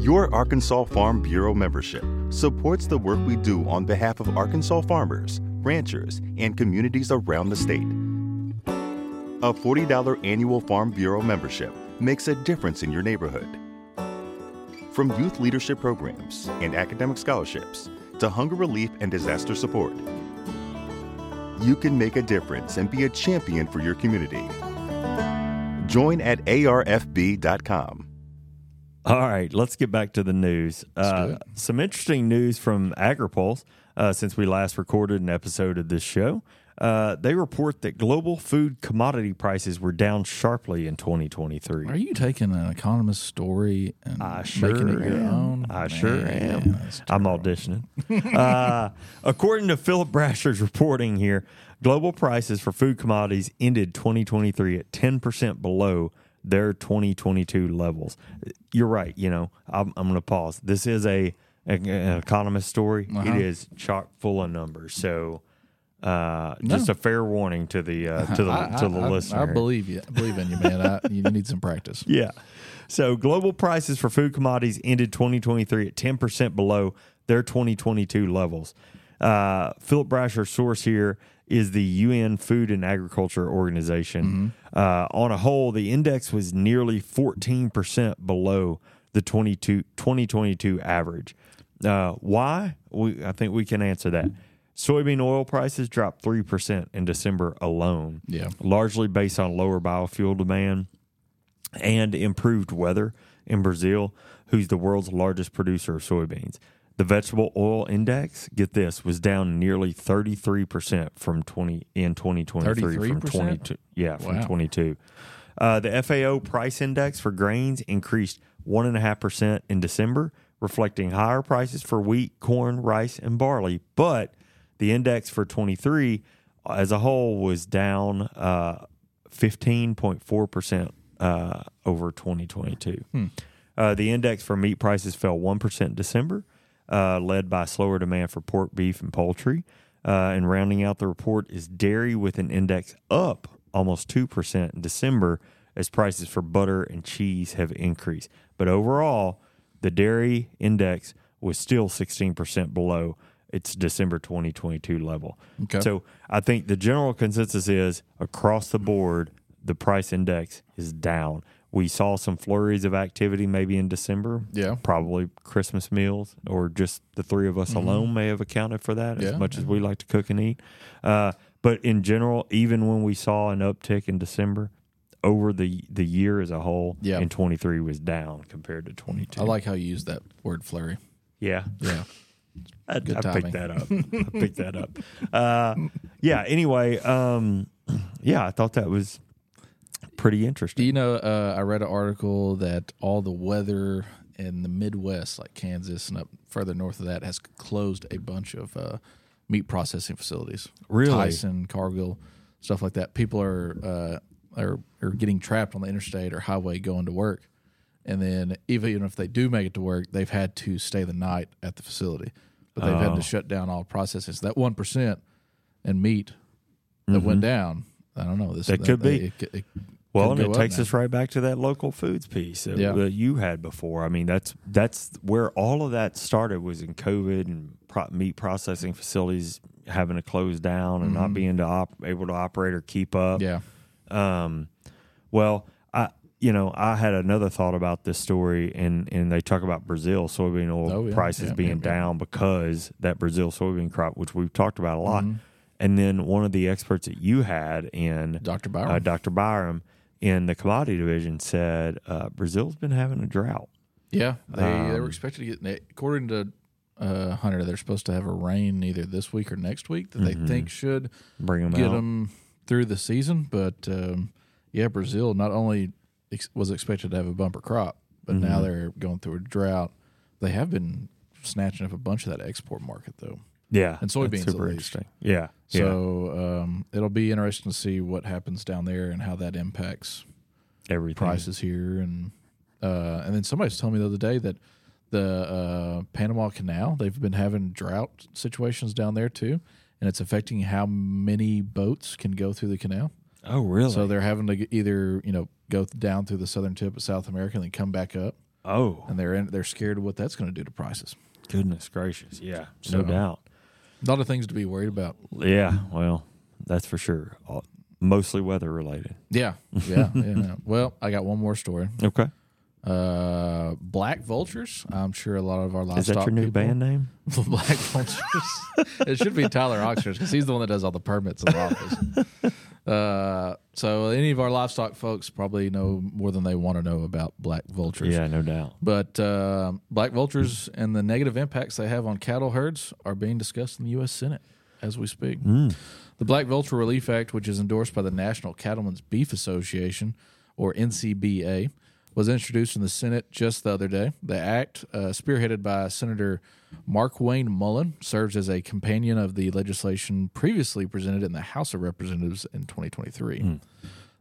Your 0.00 0.32
Arkansas 0.34 0.84
Farm 0.84 1.20
Bureau 1.20 1.54
membership 1.54 2.04
supports 2.30 2.86
the 2.86 2.98
work 2.98 3.18
we 3.26 3.36
do 3.36 3.68
on 3.68 3.84
behalf 3.84 4.20
of 4.20 4.36
Arkansas 4.36 4.80
farmers, 4.82 5.40
ranchers, 5.42 6.22
and 6.38 6.56
communities 6.56 7.10
around 7.10 7.50
the 7.50 7.56
state. 7.56 7.86
A 9.42 9.52
$40 9.54 10.24
annual 10.24 10.60
Farm 10.60 10.90
Bureau 10.90 11.22
membership 11.22 11.74
makes 12.00 12.28
a 12.28 12.34
difference 12.34 12.82
in 12.82 12.92
your 12.92 13.02
neighborhood. 13.02 13.48
From 14.92 15.10
youth 15.18 15.38
leadership 15.40 15.80
programs 15.80 16.48
and 16.60 16.74
academic 16.74 17.16
scholarships 17.16 17.88
to 18.18 18.28
hunger 18.28 18.56
relief 18.56 18.90
and 19.00 19.10
disaster 19.10 19.54
support, 19.54 19.92
you 21.60 21.76
can 21.76 21.96
make 21.96 22.16
a 22.16 22.22
difference 22.22 22.76
and 22.76 22.90
be 22.90 23.04
a 23.04 23.08
champion 23.08 23.66
for 23.66 23.80
your 23.80 23.94
community. 23.94 24.46
Join 25.86 26.20
at 26.20 26.44
arfb.com. 26.44 28.09
All 29.10 29.18
right, 29.18 29.52
let's 29.52 29.74
get 29.74 29.90
back 29.90 30.12
to 30.12 30.22
the 30.22 30.32
news. 30.32 30.84
Uh, 30.96 31.38
some 31.54 31.80
interesting 31.80 32.28
news 32.28 32.58
from 32.58 32.94
AgriPulse 32.96 33.64
uh, 33.96 34.12
since 34.12 34.36
we 34.36 34.46
last 34.46 34.78
recorded 34.78 35.20
an 35.20 35.28
episode 35.28 35.78
of 35.78 35.88
this 35.88 36.04
show. 36.04 36.44
Uh, 36.78 37.16
they 37.16 37.34
report 37.34 37.82
that 37.82 37.98
global 37.98 38.36
food 38.36 38.80
commodity 38.80 39.32
prices 39.32 39.80
were 39.80 39.90
down 39.90 40.22
sharply 40.22 40.86
in 40.86 40.94
2023. 40.94 41.86
Are 41.86 41.96
you 41.96 42.14
taking 42.14 42.54
an 42.54 42.70
economist 42.70 43.24
story 43.24 43.96
and 44.04 44.22
I 44.22 44.44
sure 44.44 44.72
making 44.72 44.88
it 44.88 45.00
your 45.00 45.18
am. 45.18 45.34
own? 45.34 45.66
I 45.68 45.88
sure 45.88 46.24
am. 46.26 46.78
I'm 47.08 47.24
auditioning. 47.24 47.84
uh, 48.36 48.90
according 49.24 49.66
to 49.68 49.76
Philip 49.76 50.10
Brasher's 50.10 50.60
reporting 50.60 51.16
here, 51.16 51.44
global 51.82 52.12
prices 52.12 52.60
for 52.60 52.70
food 52.70 52.96
commodities 52.96 53.50
ended 53.58 53.92
2023 53.92 54.78
at 54.78 54.92
10% 54.92 55.60
below 55.60 56.12
their 56.44 56.72
2022 56.72 57.68
levels. 57.68 58.16
You're 58.72 58.86
right. 58.86 59.12
You 59.16 59.30
know, 59.30 59.50
I'm, 59.68 59.92
I'm 59.96 60.04
going 60.08 60.14
to 60.14 60.20
pause. 60.20 60.60
This 60.62 60.86
is 60.86 61.04
a, 61.06 61.34
a- 61.66 61.72
an 61.72 62.18
economist 62.18 62.68
story. 62.68 63.08
Uh-huh. 63.14 63.30
It 63.34 63.40
is 63.42 63.66
chock 63.76 64.08
full 64.18 64.42
of 64.42 64.50
numbers. 64.50 64.94
So, 64.94 65.42
uh, 66.02 66.54
just 66.64 66.88
a 66.88 66.94
fair 66.94 67.22
warning 67.22 67.66
to 67.66 67.82
the 67.82 68.08
uh, 68.08 68.34
to 68.34 68.44
the 68.44 68.50
I, 68.72 68.76
to 68.78 68.88
the 68.88 69.00
I- 69.00 69.06
I- 69.06 69.10
listener. 69.10 69.38
I 69.40 69.44
here. 69.44 69.54
believe 69.54 69.88
you. 69.88 70.00
I 70.06 70.10
believe 70.10 70.38
in 70.38 70.48
you, 70.50 70.56
man. 70.58 70.80
I, 70.80 71.00
you 71.10 71.22
need 71.22 71.46
some 71.46 71.60
practice. 71.60 72.04
Yeah. 72.06 72.30
So 72.88 73.14
global 73.16 73.52
prices 73.52 73.98
for 74.00 74.10
food 74.10 74.32
commodities 74.34 74.80
ended 74.82 75.12
2023 75.12 75.86
at 75.88 75.94
10% 75.94 76.56
below 76.56 76.94
their 77.28 77.40
2022 77.42 78.26
levels. 78.32 78.74
Uh, 79.20 79.74
Philip 79.78 80.08
Brasher 80.08 80.48
source 80.48 80.82
here 80.82 81.16
is 81.50 81.72
the 81.72 81.82
UN 81.82 82.36
Food 82.36 82.70
and 82.70 82.84
Agriculture 82.84 83.48
Organization. 83.50 84.52
Uh, 84.72 85.06
on 85.10 85.32
a 85.32 85.36
whole, 85.36 85.72
the 85.72 85.90
index 85.90 86.32
was 86.32 86.54
nearly 86.54 87.00
14% 87.00 88.14
below 88.24 88.80
the 89.12 89.20
22, 89.20 89.82
2022 89.96 90.80
average. 90.80 91.34
Uh, 91.84 92.12
why? 92.20 92.76
We, 92.90 93.24
I 93.24 93.32
think 93.32 93.52
we 93.52 93.64
can 93.64 93.82
answer 93.82 94.10
that. 94.10 94.30
Soybean 94.76 95.20
oil 95.20 95.44
prices 95.44 95.88
dropped 95.88 96.22
3% 96.24 96.86
in 96.94 97.04
December 97.04 97.56
alone 97.60 98.22
Yeah. 98.26 98.48
largely 98.60 99.08
based 99.08 99.38
on 99.38 99.56
lower 99.56 99.80
biofuel 99.80 100.36
demand 100.38 100.86
and 101.80 102.14
improved 102.14 102.72
weather 102.72 103.12
in 103.46 103.62
Brazil, 103.62 104.14
who's 104.46 104.68
the 104.68 104.76
world's 104.76 105.12
largest 105.12 105.52
producer 105.52 105.96
of 105.96 106.02
soybeans. 106.02 106.58
The 107.00 107.04
vegetable 107.04 107.50
oil 107.56 107.86
index, 107.88 108.50
get 108.54 108.74
this, 108.74 109.06
was 109.06 109.20
down 109.20 109.58
nearly 109.58 109.94
33% 109.94 111.08
from 111.16 111.42
20 111.42 111.86
in 111.94 112.14
2023 112.14 113.08
from 113.08 113.20
33%? 113.22 113.30
22 113.30 113.76
yeah, 113.94 114.18
from 114.18 114.36
Wow. 114.36 114.46
22. 114.46 114.96
Uh, 115.56 115.80
the 115.80 116.02
FAO 116.02 116.40
price 116.40 116.82
index 116.82 117.18
for 117.18 117.30
grains 117.30 117.80
increased 117.88 118.38
1.5% 118.68 119.62
in 119.70 119.80
December, 119.80 120.30
reflecting 120.60 121.12
higher 121.12 121.40
prices 121.40 121.82
for 121.82 122.02
wheat, 122.02 122.38
corn, 122.38 122.82
rice, 122.82 123.18
and 123.18 123.38
barley. 123.38 123.80
But 123.96 124.34
the 124.76 124.92
index 124.92 125.30
for 125.30 125.46
23 125.46 126.22
as 126.68 126.92
a 126.92 126.98
whole 126.98 127.38
was 127.38 127.64
down 127.64 128.28
uh, 128.36 128.84
15.4% 129.30 130.90
uh, 131.18 131.62
over 131.86 132.12
2022. 132.12 133.04
Uh, 133.78 133.94
the 133.94 134.10
index 134.10 134.42
for 134.42 134.54
meat 134.54 134.74
prices 134.74 135.14
fell 135.14 135.38
1% 135.38 135.80
in 135.80 135.94
December, 135.94 136.44
uh, 136.90 137.20
led 137.20 137.48
by 137.48 137.64
slower 137.64 137.98
demand 137.98 138.30
for 138.30 138.40
pork, 138.40 138.70
beef, 138.74 139.00
and 139.00 139.12
poultry. 139.12 139.64
Uh, 140.02 140.32
and 140.34 140.48
rounding 140.48 140.82
out 140.82 140.98
the 140.98 141.06
report 141.06 141.50
is 141.50 141.68
dairy 141.68 142.14
with 142.14 142.38
an 142.38 142.50
index 142.50 142.96
up 143.10 143.60
almost 143.74 144.08
2% 144.08 144.74
in 144.74 144.80
December 144.80 145.40
as 145.76 145.88
prices 145.88 146.28
for 146.28 146.42
butter 146.42 146.82
and 146.82 147.04
cheese 147.04 147.54
have 147.54 147.72
increased. 147.72 148.28
But 148.56 148.68
overall, 148.68 149.40
the 149.80 149.90
dairy 149.90 150.50
index 150.58 151.14
was 151.40 151.58
still 151.58 151.88
16% 151.88 152.74
below 152.74 153.16
its 153.52 153.74
December 153.74 154.18
2022 154.18 154.98
level. 154.98 155.38
Okay. 155.64 155.80
So 155.80 156.02
I 156.28 156.40
think 156.40 156.68
the 156.68 156.76
general 156.76 157.14
consensus 157.14 157.68
is 157.68 158.02
across 158.18 158.68
the 158.70 158.78
board, 158.78 159.30
the 159.64 159.74
price 159.74 160.12
index 160.12 160.62
is 160.76 160.92
down. 160.92 161.42
We 161.72 161.86
saw 161.88 162.16
some 162.16 162.36
flurries 162.36 162.84
of 162.84 162.94
activity 162.94 163.46
maybe 163.46 163.76
in 163.76 163.88
December. 163.88 164.42
Yeah. 164.52 164.74
Probably 164.82 165.28
Christmas 165.44 165.92
meals 165.92 166.34
or 166.48 166.68
just 166.68 167.02
the 167.14 167.22
three 167.22 167.46
of 167.48 167.56
us 167.58 167.74
alone 167.74 168.12
may 168.12 168.26
have 168.26 168.40
accounted 168.40 168.82
for 168.82 168.94
that 168.94 169.20
Yeah, 169.20 169.28
as 169.30 169.36
much 169.38 169.56
as 169.56 169.64
we 169.64 169.78
like 169.78 169.98
to 169.98 170.06
cook 170.06 170.30
and 170.30 170.40
eat. 170.40 170.60
Uh, 171.04 171.32
but 171.62 171.84
in 171.84 172.02
general, 172.02 172.46
even 172.50 172.88
when 172.88 173.02
we 173.04 173.14
saw 173.14 173.50
an 173.50 173.60
uptick 173.60 174.08
in 174.08 174.18
December, 174.18 174.70
over 175.22 175.52
the 175.52 175.84
the 175.90 176.04
year 176.06 176.40
as 176.40 176.50
a 176.50 176.60
whole, 176.60 176.96
Yeah. 177.02 177.20
in 177.20 177.28
23 177.28 177.78
was 177.80 178.00
down 178.00 178.44
compared 178.48 178.86
to 178.86 178.92
22. 178.94 179.40
I 179.40 179.44
like 179.44 179.64
how 179.64 179.74
you 179.74 179.86
use 179.86 180.04
that 180.04 180.22
word 180.42 180.64
flurry. 180.64 180.96
Yeah. 181.38 181.64
Yeah. 181.80 182.04
I, 182.88 182.96
I 182.96 183.00
picked 183.00 183.52
that 183.52 183.70
up. 183.70 183.82
I 183.92 184.38
picked 184.40 184.56
that 184.56 184.74
up. 184.74 184.98
Uh, 185.32 185.74
yeah. 186.20 186.42
Anyway, 186.48 186.98
um, 186.98 187.66
yeah, 188.22 188.44
I 188.44 188.50
thought 188.50 188.72
that 188.72 188.88
was 188.90 189.20
pretty 190.20 190.46
interesting. 190.46 190.84
you 190.84 190.92
know? 190.92 191.14
Uh, 191.14 191.54
I 191.56 191.62
read 191.62 191.82
an 191.82 191.88
article 191.88 192.56
that 192.56 192.92
all 193.00 193.22
the 193.22 193.30
weather 193.30 194.04
in 194.38 194.62
the 194.62 194.68
Midwest, 194.68 195.38
like 195.38 195.54
Kansas 195.54 196.08
and 196.08 196.18
up 196.18 196.28
further 196.48 196.74
north 196.74 197.00
of 197.00 197.06
that, 197.06 197.22
has 197.22 197.38
closed 197.38 198.06
a 198.10 198.18
bunch 198.18 198.54
of 198.54 198.76
uh, 198.76 198.98
meat 199.48 199.62
processing 199.68 200.16
facilities. 200.16 200.68
Really? 200.88 201.12
Tyson, 201.12 201.66
Cargill, 201.66 202.18
stuff 202.60 202.82
like 202.82 202.94
that. 202.94 203.14
People 203.14 203.40
are 203.42 203.76
uh, 203.84 204.18
are 204.60 204.80
are 205.02 205.10
getting 205.10 205.38
trapped 205.40 205.74
on 205.74 205.80
the 205.82 205.88
interstate 205.88 206.32
or 206.32 206.40
highway 206.40 206.78
going 206.78 207.06
to 207.06 207.12
work, 207.12 207.48
and 208.06 208.20
then 208.22 208.56
even 208.68 209.04
if 209.04 209.14
they 209.16 209.26
do 209.26 209.48
make 209.50 209.66
it 209.66 209.74
to 209.74 209.80
work, 209.80 210.06
they've 210.12 210.30
had 210.30 210.56
to 210.56 210.78
stay 210.78 211.04
the 211.04 211.12
night 211.12 211.48
at 211.62 211.76
the 211.76 211.82
facility, 211.82 212.32
but 212.74 212.84
they've 212.84 212.96
had 212.96 213.12
Oh. 213.12 213.16
to 213.16 213.22
shut 213.22 213.46
down 213.48 213.68
all 213.68 213.84
processing. 213.84 214.34
So 214.34 214.46
that 214.46 214.56
one 214.56 214.74
percent 214.74 215.20
in 215.84 216.00
meat 216.02 216.32
that 217.06 217.22
went 217.22 217.40
down. 217.42 217.84
I 218.16 218.24
don't 218.24 218.38
know. 218.38 218.52
This 218.54 218.68
Mm-hmm. 218.68 218.82
That 218.82 218.86
could 218.86 219.02
be. 219.02 219.26
It, 219.26 219.32
it, 219.42 219.54
it 219.54 219.64
Well, 220.12 220.32
and 220.32 220.40
it 220.40 220.52
takes 220.54 220.76
now. 220.76 220.82
us 220.82 220.92
right 220.92 221.10
back 221.10 221.30
to 221.30 221.40
that 221.42 221.56
local 221.58 221.92
foods 221.92 222.26
piece 222.26 222.64
that, 222.64 222.78
Yeah. 222.78 222.92
that 222.92 223.12
you 223.12 223.36
had 223.36 223.62
before. 223.62 224.04
I 224.04 224.08
mean, 224.08 224.26
that's 224.26 224.54
that's 224.66 225.10
where 225.22 225.50
all 225.52 225.82
of 225.84 225.92
that 225.92 226.16
started 226.16 226.62
was 226.62 226.82
in 226.82 226.94
COVID 226.94 227.46
and 227.46 227.76
pro- 227.86 228.08
meat 228.10 228.34
processing 228.36 228.92
facilities 228.92 229.60
having 229.86 230.16
to 230.16 230.22
close 230.22 230.58
down 230.60 231.02
and 231.02 231.14
not 231.14 231.32
being 231.32 231.56
to 231.58 231.62
op- 231.64 231.94
able 232.04 232.26
to 232.26 232.32
operate 232.32 232.74
or 232.74 232.80
keep 232.80 233.14
up. 233.14 233.40
Yeah. 233.40 233.60
Um, 234.10 234.68
well, 235.30 235.66
I 235.94 236.08
you 236.40 236.52
know 236.52 236.72
I 236.74 236.96
had 236.96 237.14
another 237.14 237.48
thought 237.48 237.74
about 237.74 238.02
this 238.04 238.18
story, 238.18 238.72
and 238.74 239.08
and 239.12 239.30
they 239.30 239.40
talk 239.40 239.62
about 239.62 239.86
Brazil 239.86 240.26
soybean 240.26 240.70
oil 240.70 240.92
Oh, 240.92 241.06
yeah. 241.06 241.14
prices 241.14 241.50
Yeah, 241.50 241.54
being 241.54 241.78
down 241.78 242.18
because 242.18 242.92
that 242.98 243.18
Brazil 243.20 243.50
soybean 243.52 243.92
crop, 243.92 244.16
which 244.16 244.34
we've 244.34 244.52
talked 244.52 244.78
about 244.80 244.98
a 244.98 245.02
lot, 245.02 245.22
Mm-hmm. 245.22 245.36
and 245.78 245.96
then 245.98 246.26
one 246.26 246.44
of 246.44 246.50
the 246.50 246.68
experts 246.68 247.06
that 247.06 247.18
you 247.22 247.42
had 247.42 247.84
in 247.92 248.40
Dr. 248.42 248.68
Byram. 248.70 248.90
uh, 248.90 248.98
Dr. 248.98 249.30
Byram 249.30 249.82
in 250.20 250.46
the 250.46 250.54
commodity 250.54 250.96
division 250.98 251.40
said 251.40 251.98
uh, 252.06 252.28
Brazil's 252.30 252.76
been 252.76 252.90
having 252.90 253.22
a 253.22 253.26
drought. 253.26 253.68
Yeah, 254.10 254.36
they 254.48 254.62
they 254.62 254.72
Um, 254.72 255.00
were 255.00 255.06
expected 255.08 255.40
to 255.40 255.56
get 255.56 255.82
according 255.90 256.28
to 256.28 256.52
uh, 256.98 257.36
Hunter. 257.36 257.64
They're 257.64 257.76
supposed 257.76 258.06
to 258.06 258.12
have 258.12 258.26
a 258.26 258.32
rain 258.32 258.82
either 258.82 259.04
this 259.06 259.32
week 259.32 259.50
or 259.52 259.56
next 259.56 259.88
week 259.88 260.10
that 260.10 260.18
they 260.20 260.34
think 260.34 260.68
should 260.68 261.10
Bring 261.38 261.62
them 261.62 261.72
get 261.72 261.88
out. 261.88 261.92
them 261.92 262.30
through 262.66 262.86
the 262.86 262.96
season. 262.96 263.46
But 263.50 263.88
um, 263.88 264.32
yeah, 264.72 264.88
Brazil 264.88 265.32
not 265.34 265.52
only 265.52 265.92
ex- 266.32 266.50
was 266.54 266.70
expected 266.70 267.12
to 267.12 267.16
have 267.16 267.26
a 267.26 267.32
bumper 267.32 267.60
crop, 267.60 267.96
but 268.24 268.36
Mm-hmm. 268.36 268.48
now 268.48 268.60
they're 268.60 268.92
going 268.98 269.18
through 269.20 269.36
a 269.36 269.40
drought. 269.40 269.92
They 270.40 270.50
have 270.50 270.70
been 270.70 271.08
snatching 271.42 271.86
up 271.86 271.92
a 271.92 271.96
bunch 271.98 272.26
of 272.26 272.36
that 272.36 272.46
export 272.46 272.82
market 272.82 273.14
though. 273.18 273.40
Yeah, 273.70 273.98
and 274.00 274.10
soybeans 274.10 274.44
super 274.44 274.64
least. 274.68 274.72
interesting. 274.94 275.04
Yeah, 275.20 275.48
yeah, 275.68 275.80
So 275.80 276.60
um, 276.62 276.84
it'll 276.92 277.08
be 277.08 277.30
interesting 277.30 277.70
to 277.72 277.76
see 277.76 278.00
what 278.00 278.24
happens 278.24 278.64
down 278.64 278.84
there 278.84 279.10
and 279.10 279.22
how 279.22 279.36
that 279.36 279.56
impacts 279.56 280.24
everything. 280.88 281.16
prices 281.26 281.58
here 281.60 282.00
and 282.00 282.32
uh, 282.82 283.22
and 283.26 283.34
then 283.34 283.44
somebody 283.44 283.66
was 283.66 283.78
telling 283.78 283.94
me 283.94 284.00
the 284.00 284.06
other 284.06 284.16
day 284.16 284.38
that 284.38 284.56
the 285.10 285.20
uh, 285.20 286.02
Panama 286.12 286.48
Canal 286.50 286.96
they've 286.96 287.20
been 287.20 287.32
having 287.34 287.70
drought 287.70 288.26
situations 288.32 288.94
down 288.94 289.14
there 289.14 289.28
too, 289.28 289.60
and 290.00 290.08
it's 290.08 290.20
affecting 290.20 290.60
how 290.62 290.86
many 290.86 291.60
boats 291.60 292.16
can 292.16 292.32
go 292.32 292.52
through 292.52 292.68
the 292.70 292.78
canal. 292.78 293.10
Oh, 293.44 293.60
really? 293.62 293.92
So 293.92 294.06
they're 294.06 294.20
having 294.20 294.46
to 294.48 294.74
either 294.74 295.20
you 295.24 295.32
know 295.32 295.48
go 295.68 295.84
down 295.98 296.26
through 296.26 296.38
the 296.38 296.46
southern 296.46 296.74
tip 296.74 296.96
of 296.96 297.02
South 297.02 297.28
America 297.28 297.56
and 297.56 297.64
then 297.64 297.70
come 297.70 297.90
back 297.92 298.14
up, 298.16 298.34
oh, 298.64 299.04
and 299.08 299.18
they're 299.18 299.34
in, 299.34 299.46
they're 299.46 299.64
scared 299.64 299.98
of 299.98 300.04
what 300.04 300.16
that's 300.16 300.36
going 300.36 300.48
to 300.52 300.54
do 300.54 300.64
to 300.64 300.70
prices. 300.70 301.14
goodness 301.48 301.88
gracious! 301.88 302.40
Yeah, 302.40 302.66
So- 302.82 302.98
no 302.98 303.04
doubt. 303.04 303.40
A 304.06 304.10
lot 304.10 304.20
of 304.20 304.26
things 304.26 304.46
to 304.46 304.54
be 304.54 304.64
worried 304.64 304.88
about. 304.88 305.16
Yeah, 305.38 305.78
well, 305.92 306.24
that's 306.66 306.86
for 306.86 306.98
sure. 306.98 307.36
All- 307.46 307.64
Mostly 308.02 308.40
weather 308.40 308.72
related. 308.72 309.14
Yeah, 309.30 309.54
yeah, 309.86 310.08
yeah. 310.14 310.54
Well, 310.64 310.94
I 311.02 311.10
got 311.10 311.24
one 311.26 311.38
more 311.38 311.54
story. 311.54 311.88
Okay, 312.02 312.28
Uh, 312.82 313.74
Black 313.78 314.22
Vultures. 314.22 314.86
I'm 314.90 315.12
sure 315.12 315.36
a 315.36 315.42
lot 315.42 315.60
of 315.60 315.74
our 315.76 315.84
livestock 315.84 315.98
is 315.98 316.06
that 316.06 316.24
your 316.26 316.30
new 316.34 316.46
people- 316.46 316.62
band 316.62 316.78
name? 316.78 317.08
Black 317.26 317.66
Vultures. 317.76 318.22
it 319.06 319.18
should 319.18 319.34
be 319.34 319.46
Tyler 319.50 319.82
Oxford 319.82 320.14
because 320.14 320.30
he's 320.30 320.46
the 320.46 320.52
one 320.52 320.62
that 320.62 320.68
does 320.68 320.82
all 320.82 320.90
the 320.90 320.98
permits 321.00 321.42
in 321.44 321.52
the 321.52 321.60
office. 321.60 322.54
Uh, 322.86 323.54
so 323.74 324.08
any 324.08 324.30
of 324.30 324.40
our 324.40 324.50
livestock 324.50 324.94
folks 324.94 325.30
probably 325.30 325.70
know 325.70 326.02
more 326.12 326.32
than 326.32 326.44
they 326.44 326.54
want 326.54 326.76
to 326.76 326.82
know 326.82 327.02
about 327.02 327.34
black 327.38 327.64
vultures. 327.66 328.14
Yeah, 328.14 328.26
no 328.26 328.42
doubt. 328.42 328.74
But 328.82 329.18
uh, 329.20 329.72
black 329.90 330.12
vultures 330.12 330.68
and 330.74 330.96
the 330.96 331.02
negative 331.02 331.36
impacts 331.36 331.76
they 331.76 331.88
have 331.88 332.06
on 332.06 332.16
cattle 332.18 332.50
herds 332.50 332.92
are 333.04 333.14
being 333.14 333.38
discussed 333.38 333.78
in 333.78 333.84
the 333.84 333.90
U.S. 333.92 334.12
Senate 334.12 334.42
as 334.82 334.98
we 334.98 335.06
speak. 335.06 335.38
The 335.42 336.24
Black 336.26 336.46
Vulture 336.46 336.76
Relief 336.76 337.08
Act, 337.08 337.32
which 337.32 337.48
is 337.48 337.58
endorsed 337.58 337.94
by 337.94 338.02
the 338.02 338.10
National 338.10 338.52
Cattlemen's 338.52 339.00
Beef 339.00 339.32
Association, 339.32 340.14
or 340.56 340.74
NCBA, 340.74 341.70
was 342.14 342.28
introduced 342.28 342.76
in 342.76 342.82
the 342.82 342.88
Senate 342.90 343.30
just 343.30 343.64
the 343.64 343.70
other 343.70 343.88
day. 343.88 344.12
The 344.22 344.38
act, 344.38 344.84
uh, 344.92 345.08
spearheaded 345.14 345.62
by 345.62 345.88
Senator 345.88 346.42
Markwayne 346.88 347.48
Mullin, 347.48 347.94
serves 348.00 348.36
as 348.36 348.48
a 348.48 348.60
companion 348.60 349.18
of 349.18 349.34
the 349.34 349.50
legislation 349.50 350.30
previously 350.34 350.86
presented 350.86 351.22
in 351.22 351.32
the 351.32 351.40
House 351.40 351.74
of 351.74 351.82
Representatives 351.82 352.46
in 352.52 352.64
2023. 352.64 353.60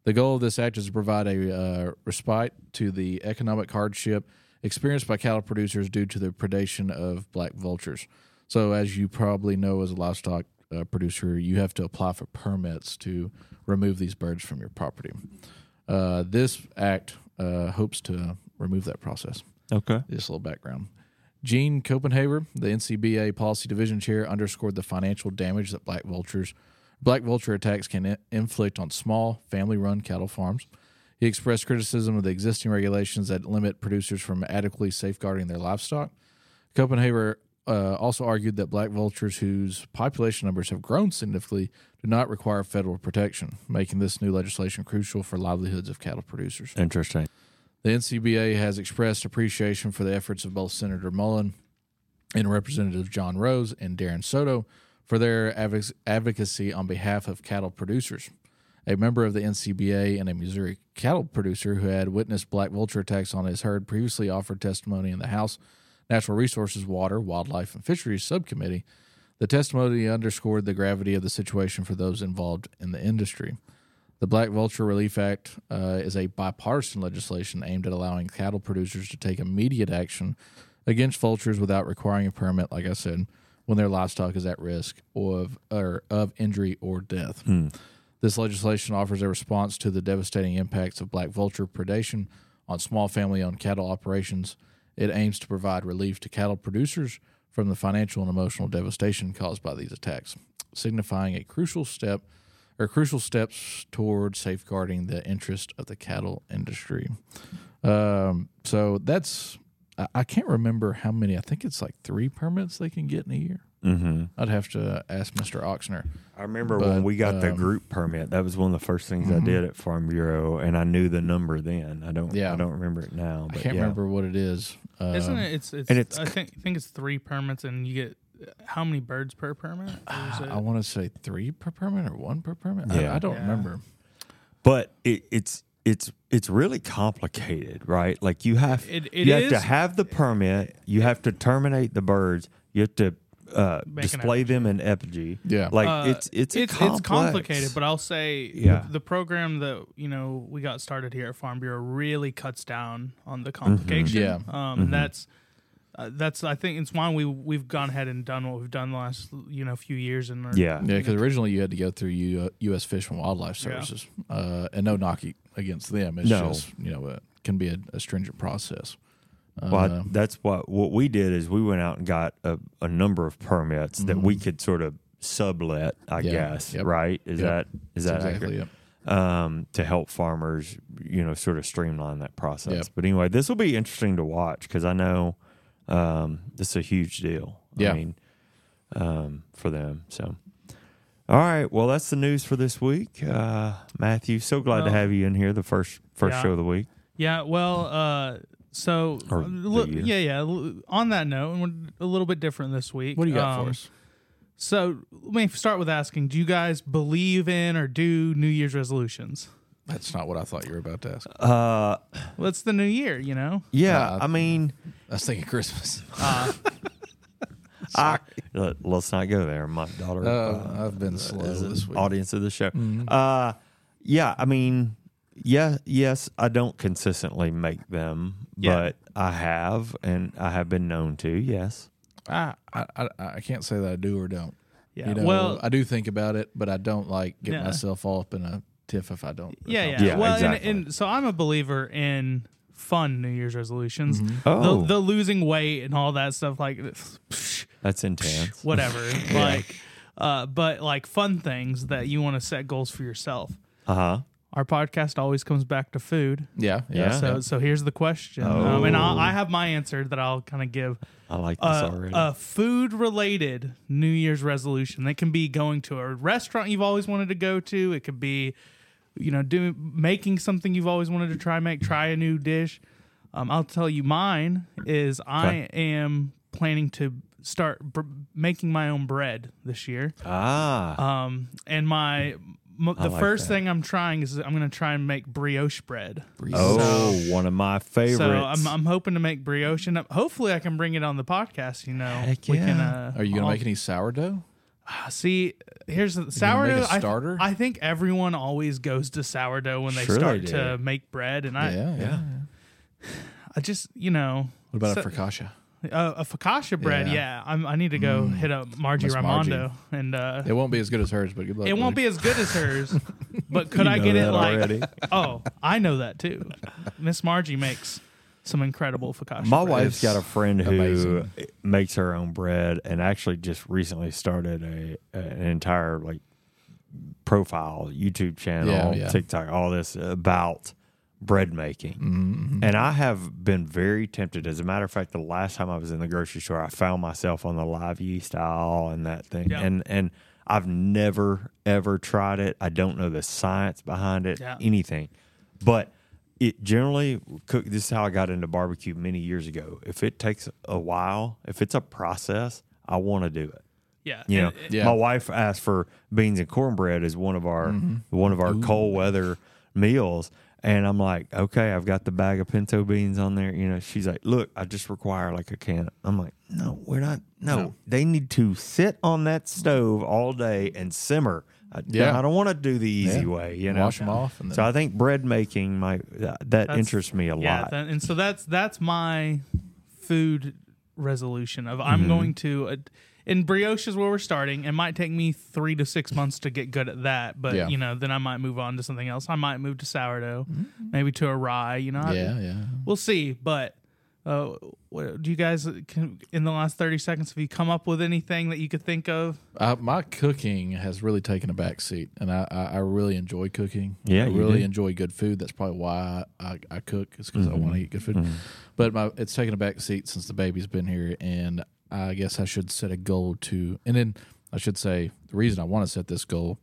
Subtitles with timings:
[0.05, 4.27] The goal of this act is to provide a uh, respite to the economic hardship
[4.63, 8.07] experienced by cattle producers due to the predation of black vultures.
[8.47, 12.25] So, as you probably know, as a livestock uh, producer, you have to apply for
[12.27, 13.31] permits to
[13.65, 15.11] remove these birds from your property.
[15.87, 19.43] Uh, this act uh, hopes to remove that process.
[19.71, 20.03] Okay.
[20.09, 20.87] Just a little background.
[21.43, 26.53] Gene Copenhaver, the NCBA Policy Division Chair, underscored the financial damage that black vultures,
[27.01, 30.67] black vulture attacks can inflict on small, family-run cattle farms.
[31.19, 36.11] He expressed criticism of the existing regulations that limit producers from adequately safeguarding their livestock.
[36.75, 37.35] Copenhaver
[37.67, 41.69] uh, also argued that black vultures, whose population numbers have grown significantly,
[42.01, 46.73] do not require federal protection, making this new legislation crucial for livelihoods of cattle producers.
[46.77, 47.27] Interesting.
[47.81, 51.53] The NCBA has expressed appreciation for the efforts of both Senator Mullin
[52.35, 54.65] and Representative John Rose and Darren Soto
[55.05, 58.29] for their advoc- advocacy on behalf of cattle producers.
[58.85, 62.99] A member of the NCBA and a Missouri cattle producer who had witnessed black vulture
[62.99, 65.57] attacks on his herd previously offered testimony in the House
[66.09, 68.83] Natural Resources, Water, Wildlife, and Fisheries Subcommittee.
[69.37, 73.57] The testimony underscored the gravity of the situation for those involved in the industry.
[74.19, 79.07] The Black Vulture Relief Act uh, is a bipartisan legislation aimed at allowing cattle producers
[79.09, 80.35] to take immediate action
[80.85, 83.27] against vultures without requiring a permit, like I said,
[83.65, 87.43] when their livestock is at risk of, or of injury or death.
[88.19, 92.27] This legislation offers a response to the devastating impacts of black vulture predation
[92.67, 94.57] on small family owned cattle operations.
[94.97, 99.63] It aims to provide relief to cattle producers from the financial and emotional devastation caused
[99.63, 100.35] by these attacks,
[100.73, 102.21] signifying a crucial step
[102.79, 107.09] or crucial steps toward safeguarding the interest of the cattle industry.
[107.83, 109.57] Um, so that's
[109.97, 111.37] I, I can't remember how many.
[111.37, 113.59] I think it's like three permits they can get in a year.
[113.83, 114.23] Mm-hmm.
[114.37, 115.63] I'd have to ask Mr.
[115.63, 116.05] Oxner.
[116.37, 118.29] I remember But, when we got the um, group permit.
[118.31, 119.45] That was one of the first things I Mhm.
[119.45, 122.03] did at Farm Bureau, and I knew the number then.
[122.05, 122.33] I don't.
[122.33, 122.51] Yeah.
[122.51, 123.47] I don't remember it now.
[123.49, 123.81] But I can't yeah.
[123.81, 124.75] remember what it is.
[124.99, 125.53] Uh, Isn't it?
[125.53, 125.89] It's it's.
[125.89, 128.17] and it's I c- think think it's three permits, and you get
[128.65, 129.89] how many birds per permit?
[129.89, 132.85] Or is it- I want to say three per permit or one per permit.
[132.93, 133.11] Yeah.
[133.13, 133.41] I, I don't Yeah.
[133.41, 133.79] remember.
[134.63, 138.21] But it, it's it's it's really complicated, right?
[138.21, 140.77] Like you have It- it you have to have the permit.
[140.85, 142.49] You have to terminate the birds.
[142.73, 143.15] You have to
[143.55, 145.39] uh, display them in effigy.
[145.43, 145.69] Yeah.
[145.71, 146.99] like Uh, it's it's it's, complex.
[146.99, 148.83] it's complicated, but I'll say Yeah.
[148.85, 152.63] the, the program that you know we got started here at Farm Bureau really cuts
[152.63, 153.43] down on Mm-hmm.
[153.45, 154.21] the complication.
[154.21, 154.39] Yeah.
[154.71, 155.25] um, and that's
[155.99, 158.91] uh, that's I think it's why we we've gone ahead and done what we've done
[158.91, 161.77] the last you know few years and are- yeah, Yeah, because originally you had to
[161.77, 162.83] go through U, U.S.
[162.85, 163.71] Fish and Wildlife Yeah.
[163.81, 165.21] Services, uh, and no knock
[165.57, 166.17] against them.
[166.19, 166.47] It's No.
[166.49, 168.97] just you know it can be a, a stringent process.
[169.61, 172.57] Uh, Well, I- that's what what we did is we went out and got a,
[172.81, 175.95] a number of permits that we could sort of sublet.
[176.07, 176.27] I Mm-hmm.
[176.27, 176.31] Yeah.
[176.53, 176.85] guess Yep.
[176.85, 177.21] right?
[177.25, 177.49] Is Yep.
[177.49, 178.69] that is that's that exactly accurate?
[179.05, 179.11] it.
[179.11, 182.73] um, to help farmers, you know, sort of streamline that process.
[182.73, 182.85] Yep.
[182.95, 185.35] But anyway, this will be interesting to watch because I know
[185.89, 187.59] um, this is a huge deal.
[187.75, 187.91] Yeah.
[187.91, 188.15] I mean,
[188.95, 190.05] um, for them.
[190.09, 190.35] So,
[191.27, 191.71] all right.
[191.71, 193.21] Well, that's the news for this week.
[193.23, 195.51] Uh, Matthew, so glad to have you in here.
[195.51, 196.41] The first first yeah.
[196.43, 196.87] show of the week.
[197.17, 198.37] Yeah, well, uh,
[198.71, 200.39] so Or uh, look, yeah, yeah.
[200.87, 203.17] On that note, and we're a little bit different this week.
[203.17, 203.89] What do you got Um, for us?
[204.55, 208.73] So let me start with asking: Do you guys believe in or do New Year's
[208.75, 209.49] resolutions?
[209.89, 211.27] That's not what I thought you were about to ask.
[211.39, 211.97] Uh,
[212.37, 213.63] Well, it's the new year, you know.
[213.71, 214.11] yeah.
[214.11, 214.71] Uh, I mean,
[215.09, 216.01] I was thinking Christmas.
[216.21, 216.53] Uh,
[217.95, 218.19] I,
[218.53, 219.65] let, us not go there.
[219.67, 220.27] My daughter.
[220.27, 221.97] Uh, I've been slow is an this week.
[221.97, 222.69] audience of the show.
[222.71, 223.05] Mhm.
[223.07, 223.53] Uh,
[224.03, 224.95] yeah, I mean,
[225.35, 228.75] yeah, yes, I don't consistently make them, Yeah.
[228.75, 231.29] but I have, and I have been known to.
[231.29, 231.89] Yes,
[232.27, 234.55] I, I I I can't say that I do or don't.
[234.93, 235.09] yeah.
[235.09, 237.63] You know, well, I do think about it, but I don't like get Yeah.
[237.63, 239.57] myself all up in a tiff if I don't.
[239.65, 240.03] yeah, yeah.
[240.03, 240.69] Yeah, well, exactly.
[240.69, 244.21] and, and so I'm a believer in fun New Year's resolutions.
[244.45, 244.81] Oh.
[244.81, 246.79] The, the losing weight and all that stuff, like
[247.81, 248.63] that's intense.
[248.63, 248.99] whatever.
[249.33, 249.75] Like,
[250.17, 253.53] uh, but like fun things that you want to set goals for yourself.
[253.87, 254.17] Uh huh.
[254.53, 256.47] Our podcast always comes back to food.
[256.57, 257.11] Yeah, yeah.
[257.11, 257.19] Yeah.
[257.19, 259.19] So, so here's the question, um, and I'll, Oh.
[259.21, 260.97] I have my answer that I'll kind of give.
[261.29, 262.13] I like this Uh, already.
[262.15, 265.03] a food related New Year's resolution.
[265.03, 267.93] That can be going to a restaurant you've always wanted to go to.
[267.93, 268.55] It could be,
[269.19, 271.81] you know, doing making something you've always wanted to try make.
[271.81, 272.81] Try a new dish.
[273.33, 277.13] Um, I'll tell you, mine is I am planning to
[277.43, 278.01] start br-
[278.33, 280.13] making my own bread this year.
[280.25, 283.53] ah, Um, and my m- the like first that.
[283.53, 286.23] thing I'm trying is I'm going to try and make brioche bread.
[286.53, 288.17] oh, one of my favorites.
[288.17, 291.23] So I'm, I'm hoping to make brioche, and hopefully I can bring it on the
[291.23, 291.85] podcast.
[291.87, 292.79] You know, Heck we can.
[292.79, 294.43] Uh, Are you gonna I'll- make any sourdough?
[295.09, 295.53] See,
[295.87, 296.85] here's the sourdough.
[296.89, 297.37] I- starter?
[297.39, 300.47] I, think everyone always goes to sourdough when they Sure they start do.
[300.53, 302.19] to make bread, and I, yeah, yeah.
[303.55, 305.51] I just, you know, What about So- a focaccia?
[305.91, 307.07] uh, a focaccia bread.
[307.07, 307.11] Yeah.
[307.13, 307.15] Mm.
[307.15, 309.51] Yeah, I'm, I need to go hit up Margie Miss Margie.
[309.51, 311.67] Raimondo, and uh, It won't be as good as hers, but good luck.
[311.69, 312.93] it won't be as good as hers.
[313.49, 314.55] but could I know get it that like?
[314.57, 314.81] already.
[315.11, 316.49] Oh, I know that too.
[316.97, 318.01] Miss Margie makes
[318.49, 319.45] some incredible focaccia.
[319.45, 319.69] My bread.
[319.69, 321.31] wife's got a friend who amazing.
[321.63, 326.19] makes her own bread, and actually just recently started a an entire like
[327.25, 329.07] profile, YouTube channel, Yeah, yeah.
[329.09, 330.73] TikTok, all this about
[331.21, 331.93] bread making.
[331.95, 334.47] Mm-hmm, And I have been very tempted.
[334.47, 336.69] As a matter of fact, the last time I was in the grocery store, I
[336.69, 339.49] found myself on the live yeast aisle and that thing.
[339.51, 339.61] Yeah.
[339.61, 340.11] And and
[340.47, 342.57] I've never ever tried it.
[342.59, 344.57] I don't know the science behind it, Yeah.
[344.59, 345.09] anything.
[345.63, 345.91] But
[346.39, 347.65] it generally cook.
[347.65, 349.79] This is how I got into barbecue many years ago.
[349.85, 353.61] If it takes a while, if it's a process, I want to do it.
[354.05, 354.23] Yeah.
[354.27, 354.85] You know, And- and- Yeah.
[354.85, 358.15] my wife asked for beans and cornbread as one of our mm-hmm.
[358.15, 359.37] one of our cold weather
[359.75, 360.31] meals,
[360.63, 363.53] and I'm like, okay, I've got the bag of pinto beans on there.
[363.53, 365.89] You know, she's like, look, I just require like a can.
[366.03, 367.21] I'm like, no, we're not.
[367.39, 367.75] No, No.
[367.85, 371.45] they need to sit on that stove all day and simmer.
[371.71, 372.17] I, Yeah.
[372.17, 373.25] I don't want to do the easy Yeah.
[373.27, 373.55] way.
[373.57, 376.77] You know, Wash 'em off and so I think bread making might that, that That's-
[376.79, 377.71] interests me a yeah, lot.
[377.71, 379.41] that- and so that's that's my
[379.99, 380.53] food
[380.95, 382.07] resolution of I'm Mm-hmm.
[382.07, 382.69] going to.
[382.69, 382.75] Uh,
[383.27, 384.63] and brioche is where we're starting.
[384.65, 387.67] It might take me three to six months to get good at that, but Yeah.
[387.67, 389.27] you know, then I might move on to something else.
[389.29, 390.47] I might move to sourdough,
[390.91, 391.77] maybe to a rye.
[391.77, 392.53] You know, I- Yeah, yeah.
[392.85, 393.33] we'll see.
[393.41, 393.75] But
[394.25, 394.55] uh,
[394.89, 397.87] what, do you guys uh, can, in the last thirty seconds have you come up
[397.87, 399.37] with anything that you could think of?
[399.57, 403.49] I, my cooking has really taken a back seat, and I, I, I really enjoy
[403.49, 403.97] cooking.
[404.03, 404.65] Yeah, I really do.
[404.65, 405.39] enjoy good food.
[405.39, 407.15] That's probably why I, I, I cook.
[407.17, 407.61] Is because I mm-hmm.
[407.61, 408.17] want to eat good food.
[408.17, 408.31] Mm-hmm.
[408.75, 412.39] But my it's taken a back seat since the baby's been here, and I guess
[412.39, 413.79] I should set a goal to.
[413.85, 414.15] And then
[414.51, 416.59] I should say the reason I want to set this goal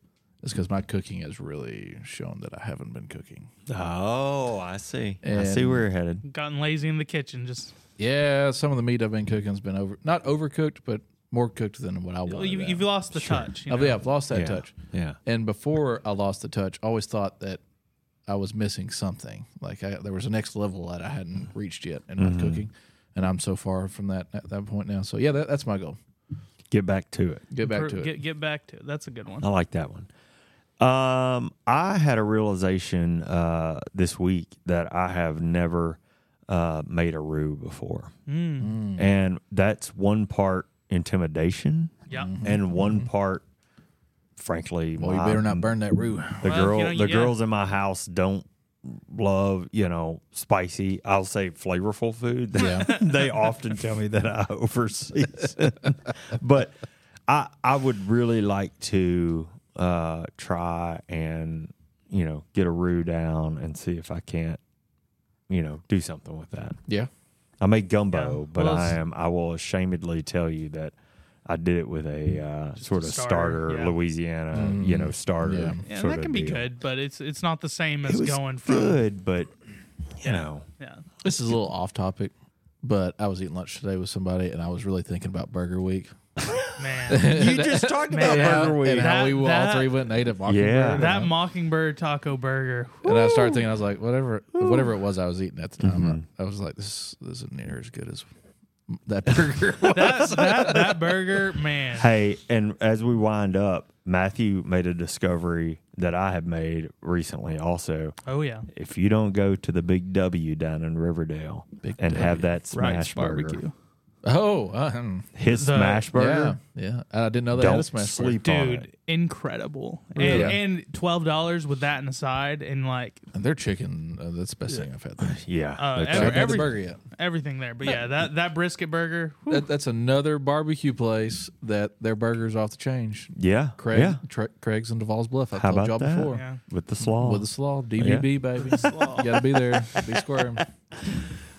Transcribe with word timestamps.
is 0.47 0.53
because 0.53 0.71
my 0.71 0.81
cooking 0.81 1.21
has 1.21 1.39
really 1.41 1.99
shown 2.05 2.39
that 2.43 2.59
I 2.59 2.65
haven't 2.65 2.93
been 2.93 3.09
cooking. 3.09 3.49
oh, 3.75 4.59
I 4.59 4.79
see. 4.79 5.19
I 5.25 5.45
see 5.45 5.67
where 5.67 5.83
you're 5.83 5.91
headed. 5.91 6.33
Gotten 6.33 6.61
lazy 6.61 6.89
in 6.89 6.99
the 6.99 7.05
kitchen, 7.05 7.47
just 7.47 7.75
Yeah, 7.99 8.53
some 8.53 8.71
of 8.71 8.77
the 8.77 8.83
meat 8.83 9.03
I've 9.03 9.11
been 9.11 9.27
cooking 9.27 9.51
has 9.51 9.61
been 9.61 9.77
over 9.77 9.99
not 10.05 10.25
overcooked, 10.25 10.79
but 10.85 11.03
more 11.31 11.49
cooked 11.49 11.81
than 11.83 12.03
what 12.03 12.15
I 12.15 12.23
well, 12.23 12.37
wanted. 12.37 12.51
You, 12.51 12.63
you've 12.63 12.81
lost 12.81 13.13
the 13.13 13.21
touch. 13.21 13.67
You 13.67 13.73
Oh, 13.73 13.77
know? 13.77 13.85
yeah, 13.85 13.95
I've 13.95 14.07
lost 14.07 14.29
that 14.29 14.41
Yeah. 14.41 14.47
touch. 14.47 14.75
Yeah. 14.93 15.15
And 15.27 15.45
before 15.45 16.01
I 16.05 16.13
lost 16.13 16.43
the 16.43 16.49
touch, 16.49 16.79
I 16.83 16.87
always 16.87 17.07
thought 17.07 17.41
that 17.41 17.61
I 18.29 18.37
was 18.37 18.55
missing 18.55 18.91
something. 18.91 19.47
Like 19.61 19.83
I, 19.83 19.97
there 20.03 20.13
was 20.13 20.27
a 20.27 20.31
next 20.31 20.57
level 20.57 20.89
that 20.89 21.03
I 21.03 21.09
hadn't 21.09 21.51
reached 21.55 21.85
yet 21.85 22.03
in 22.09 22.19
my 22.19 22.31
mm-hmm. 22.31 22.41
cooking, 22.41 22.71
and 23.15 23.27
I'm 23.27 23.39
so 23.39 23.57
far 23.57 23.89
from 23.89 24.07
that 24.09 24.29
at 24.33 24.49
that 24.51 24.67
point 24.67 24.89
now. 24.89 25.03
So 25.03 25.17
yeah, 25.17 25.33
that, 25.33 25.49
that's 25.49 25.67
my 25.67 25.79
goal. 25.79 25.99
Get 26.71 26.85
back 26.85 27.11
to 27.13 27.33
it. 27.33 27.43
Get 27.55 27.69
back 27.69 27.83
Per- 27.83 27.89
to 27.91 27.99
it. 27.99 28.05
Get, 28.05 28.23
get 28.23 28.41
back 28.41 28.67
to 28.69 28.77
it. 28.77 28.87
That's 28.87 29.07
a 29.07 29.11
good 29.11 29.29
one. 29.29 29.45
I 29.45 29.49
like 29.49 29.71
that 29.73 29.91
one. 29.91 30.09
Um, 30.81 31.53
I 31.67 31.97
had 31.99 32.19
a 32.19 32.23
realization 32.23 33.23
uh, 33.23 33.81
this 33.95 34.19
week 34.19 34.49
that 34.67 34.95
I 34.95 35.09
have 35.09 35.41
never 35.41 35.99
uh, 36.49 36.83
made 36.87 37.15
a 37.15 37.21
roux 37.21 37.57
before, 37.57 38.13
Mm. 38.29 39.01
and 39.01 39.39
that's 39.51 39.95
one 39.97 40.27
part 40.27 40.69
intimidation 40.91 41.91
Yeah. 42.11 42.27
and 42.45 42.73
one 42.73 43.01
part, 43.07 43.43
frankly, 44.37 44.97
well, 44.97 45.13
you 45.17 45.23
better 45.25 45.43
not 45.43 45.61
burn 45.61 45.79
that 45.81 45.97
roux. 45.97 46.17
the 46.43 46.51
Well, 46.51 46.65
girl. 46.65 46.79
you 46.79 46.85
know, 46.85 46.91
the 47.07 47.09
yeah. 47.09 47.17
girls 47.17 47.41
in 47.41 47.49
my 47.49 47.65
house 47.67 48.05
don't 48.07 48.47
love 49.17 49.69
you 49.73 49.89
know 49.89 50.21
spicy. 50.31 51.01
I'll 51.05 51.25
say 51.25 51.51
flavorful 51.51 52.15
food. 52.15 52.51
Yeah. 52.55 52.85
they 53.01 53.31
often 53.31 53.77
tell 53.77 53.97
me 53.97 54.07
that 54.09 54.27
I 54.27 54.45
overseason, 54.51 55.73
but 56.43 56.71
I 57.27 57.49
I 57.65 57.75
would 57.77 58.09
really 58.09 58.43
like 58.43 58.79
to 58.93 59.49
uh, 59.77 60.25
try 60.37 61.01
and 61.09 61.73
you 62.09 62.25
know 62.25 62.45
get 62.55 62.67
a 62.67 62.71
roux 62.71 63.05
down 63.05 63.59
and 63.59 63.77
see 63.77 63.97
if 63.99 64.11
I 64.11 64.21
can't 64.21 64.61
you 65.49 65.63
know 65.63 65.83
do 65.89 66.01
something 66.01 66.37
with 66.39 66.51
that. 66.51 66.75
Yeah. 66.87 67.07
I 67.61 67.67
make 67.67 67.89
gumbo, 67.89 68.41
Yeah. 68.41 68.47
but 68.53 68.65
Well, 68.67 68.77
I 68.77 68.91
am 68.91 69.13
I 69.15 69.29
will 69.29 69.53
ashamedly 69.53 70.23
tell 70.25 70.51
you 70.51 70.69
that. 70.71 70.93
I 71.49 71.55
did 71.55 71.77
it 71.77 71.89
with 71.89 72.09
a 72.09 72.41
uh, 72.41 72.75
sort 72.75 73.05
a 73.05 73.07
of 73.07 73.13
starter, 73.15 73.69
starter, 73.69 73.77
yeah. 73.79 73.87
Louisiana, 73.87 74.83
you 74.85 74.99
know, 74.99 75.13
starter. 75.13 75.55
Yeah. 75.55 75.75
Yeah, 75.89 76.01
sort 76.01 76.11
that 76.11 76.19
of 76.19 76.23
can 76.25 76.33
be 76.33 76.43
deal. 76.43 76.53
good, 76.57 76.81
but 76.81 76.99
it's 76.99 77.21
it's 77.21 77.41
not 77.41 77.61
the 77.61 77.69
same 77.69 78.05
It 78.05 78.15
as 78.15 78.21
was 78.21 78.29
going 78.29 78.59
from 78.59 78.75
good, 78.75 79.25
but 79.25 79.47
you 80.25 80.33
know, 80.33 80.63
yeah. 80.81 80.97
This 81.23 81.39
is 81.39 81.47
a 81.49 81.53
little 81.53 81.69
off 81.69 81.93
topic, 81.93 82.33
but 82.83 83.15
I 83.21 83.29
was 83.29 83.41
eating 83.41 83.55
lunch 83.55 83.79
today 83.79 83.97
with 83.97 84.09
somebody, 84.09 84.51
and 84.51 84.61
I 84.61 84.67
was 84.67 84.85
really 84.85 85.03
thinking 85.05 85.29
about 85.29 85.53
Burger 85.53 85.81
Week. 85.81 86.09
Man, 86.83 87.47
you 87.49 87.57
just 87.63 87.89
talked 87.89 88.13
Man, 88.13 88.23
about 88.23 88.39
yeah, 88.39 88.61
Burger 88.65 88.79
Week. 88.79 88.89
and 88.91 89.01
how 89.01 89.25
we 89.25 89.33
That- 89.33 89.39
all 89.39 89.45
that- 89.47 89.75
three 89.77 89.89
went 89.89 90.11
and 90.11 90.21
ate 90.21 90.29
at 90.29 90.39
Mockingbird. 90.39 90.69
Yeah. 90.69 90.97
that 90.99 91.21
and, 91.23 91.29
mockingbird 91.29 91.97
taco 91.99 92.37
burger. 92.37 92.89
and 93.05 93.19
I 93.19 93.29
started 93.29 93.55
thinking, 93.55 93.69
I 93.69 93.73
was 93.73 93.81
like, 93.81 94.01
whatever, 94.01 94.43
whatever 94.53 94.93
it 94.93 94.99
was 94.99 95.19
I 95.19 95.27
was 95.27 95.41
eating 95.43 95.61
at 95.61 95.73
the 95.73 95.83
time, 95.89 96.01
Mm-hmm. 96.03 96.21
I, 96.39 96.43
I 96.43 96.47
was 96.47 96.61
like, 96.61 96.75
this, 96.77 97.15
this 97.21 97.39
isn't 97.39 97.53
near 97.53 97.79
as 97.79 97.91
good 97.91 98.09
as 98.09 98.25
that 99.09 99.25
burger. 99.25 99.75
was. 99.83 99.95
That 99.97 100.37
that 100.37 100.75
that 100.75 101.01
burger, 101.01 101.53
man. 101.55 101.97
Hey, 101.99 102.37
and 102.49 102.75
as 102.81 103.03
we 103.03 103.17
wind 103.17 103.57
up, 103.57 103.91
Matthew 104.05 104.63
made 104.65 104.87
a 104.87 104.95
discovery 104.95 105.81
that 105.97 106.15
I 106.15 106.31
have 106.31 106.47
made 106.47 106.91
recently. 107.01 107.59
Also, 107.59 108.15
Oh 108.29 108.43
yeah, 108.43 108.61
if 108.77 108.97
you 108.97 109.09
don't 109.09 109.33
go 109.33 109.57
to 109.57 109.73
the 109.73 109.83
Big 109.83 110.13
W 110.13 110.55
down 110.55 110.85
in 110.85 110.97
Riverdale 110.99 111.67
Big 111.83 111.97
and 111.99 112.13
have 112.17 112.43
that 112.43 112.67
smash 112.69 113.13
burger, 113.17 113.73
oh, 114.27 114.69
uh, 114.71 114.91
hmm. 114.91 115.19
his 115.35 115.65
The- 115.67 115.77
smash 115.77 116.11
burger, 116.11 116.59
yeah, 116.75 116.83
yeah. 116.85 117.03
I 117.13 117.29
didn't 117.29 117.45
know 117.45 117.57
they 117.57 117.63
had 117.67 117.71
don't 117.73 117.81
a 117.81 117.83
smash 117.85 118.17
burger. 118.17 118.31
sleep 118.31 118.49
on 118.49 118.67
dude, 118.69 118.83
it. 118.85 118.99
incredible. 119.07 120.03
Really? 120.15 120.43
And, 120.43 120.53
and 120.79 120.85
twelve 120.93 121.25
dollars 121.25 121.67
with 121.67 121.81
that 121.81 122.01
and 122.01 122.09
a 122.09 122.13
side, 122.13 122.63
and 122.63 122.87
like 122.87 123.21
And 123.35 123.43
their 123.45 123.55
chicken, 123.55 124.19
uh, 124.21 124.31
that's 124.33 124.51
the 124.51 124.57
best 124.65 124.79
thing 124.79 124.93
I've 124.93 125.03
had. 125.03 125.17
There. 125.19 125.37
Yeah, 125.47 125.73
Uh, 125.73 125.99
that's 126.05 126.09
I 126.09 126.13
every- 126.13 126.15
haven't 126.15 126.25
had 126.25 126.35
the 126.35 126.41
every- 126.41 126.59
burger 126.59 126.79
yet. 126.79 126.97
everything 127.19 127.59
there. 127.61 127.75
But 127.75 127.87
yeah, 127.87 128.07
that 128.09 128.35
that 128.35 128.55
brisket 128.55 128.91
burger. 128.91 129.35
whew, 129.45 129.55
That, 129.55 129.69
that's 129.69 129.87
another 129.87 130.39
barbecue 130.39 130.93
place 130.93 131.49
that 131.63 131.93
their 132.01 132.17
burgers 132.17 132.57
off 132.57 132.71
the 132.71 132.77
change. 132.77 133.29
yeah, 133.37 133.71
Craig, 133.77 134.01
yeah. 134.01 134.15
Tra- 134.29 134.49
Craig's 134.61 134.91
in 134.91 134.99
DeValls 134.99 135.29
Bluff. 135.31 135.53
I 135.53 135.59
How 135.59 135.71
told 135.71 135.75
about 135.75 135.89
y'all 135.89 135.99
that? 136.01 136.17
before. 136.17 136.37
yeah. 136.37 136.57
With 136.71 136.87
the 136.89 136.97
slaw. 136.97 137.31
With 137.31 137.41
the 137.43 137.47
slaw, 137.47 137.83
DVB 137.83 138.41
baby. 138.41 138.71
you 138.71 138.71
got 138.71 139.25
to 139.25 139.41
be 139.43 139.53
there. 139.53 139.85
Be 140.07 140.15
square. 140.15 140.55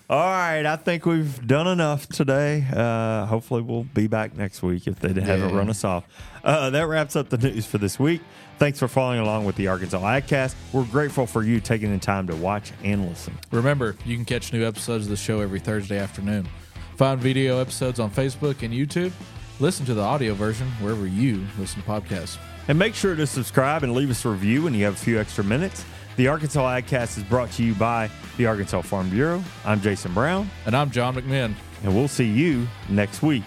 All 0.10 0.18
right, 0.26 0.66
I 0.66 0.78
think 0.78 1.06
we've 1.06 1.46
done 1.46 1.68
enough 1.68 2.08
today. 2.08 2.66
Uh, 2.74 3.26
hopefully, 3.26 3.62
we'll 3.62 3.84
be 3.84 4.08
back 4.08 4.38
next 4.38 4.64
week 4.64 4.88
if 4.88 5.00
they 5.02 5.10
haven't 5.10 5.50
Yeah. 5.50 5.56
run 5.58 5.70
us 5.70 5.84
off. 5.84 6.06
Uh, 6.46 6.70
that 6.70 6.88
wraps 6.88 7.18
up 7.18 7.28
the 7.28 7.38
news 7.38 7.66
for 7.66 7.78
this 7.78 8.00
week. 8.00 8.22
Thanks 8.58 8.80
for 8.80 8.88
following 8.88 9.20
along 9.20 9.44
with 9.44 9.58
the 9.58 9.68
Arkansas 9.68 10.00
AgCast. 10.00 10.56
We're 10.72 10.86
grateful 10.86 11.28
for 11.28 11.44
you 11.44 11.60
taking 11.60 11.92
the 11.92 11.98
time 11.98 12.26
to 12.28 12.36
watch 12.38 12.72
and 12.86 13.06
listen. 13.10 13.38
Remember, 13.52 13.98
you 14.06 14.16
can 14.16 14.24
catch 14.24 14.54
new 14.54 14.66
episodes 14.66 15.06
of 15.06 15.10
the 15.10 15.18
show 15.18 15.42
every 15.42 15.60
Thursday 15.60 15.98
afternoon. 16.00 16.48
Find 16.96 17.20
video 17.20 17.60
episodes 17.60 18.00
on 18.00 18.10
Facebook 18.10 18.64
and 18.64 18.74
YouTube. 18.74 19.12
Listen 19.60 19.86
to 19.88 19.94
the 19.94 20.02
audio 20.02 20.34
version 20.36 20.68
wherever 20.80 21.06
you 21.06 21.46
listen 21.60 21.82
to 21.82 21.88
podcasts. 21.88 22.38
And 22.70 22.80
make 22.80 22.96
sure 22.96 23.14
to 23.16 23.28
subscribe 23.28 23.84
and 23.84 23.94
leave 23.94 24.10
us 24.10 24.24
a 24.24 24.30
review 24.30 24.62
when 24.64 24.74
you 24.74 24.86
have 24.86 24.94
a 24.94 24.98
few 24.98 25.20
extra 25.20 25.44
minutes. 25.44 25.84
The 26.18 26.28
Arkansas 26.28 26.80
AgCast 26.80 27.18
is 27.18 27.24
brought 27.24 27.52
to 27.54 27.64
you 27.64 27.74
by 27.76 28.10
the 28.38 28.48
Arkansas 28.48 28.82
Farm 28.82 29.10
Bureau. 29.10 29.44
I'm 29.66 29.80
Jason 29.82 30.14
Brown, 30.14 30.50
And 30.66 30.76
I'm 30.76 30.90
John 30.92 31.16
McMahon. 31.16 31.54
and 31.84 31.96
we'll 31.96 32.08
see 32.08 32.26
you 32.28 32.68
next 32.90 33.22
week. 33.22 33.44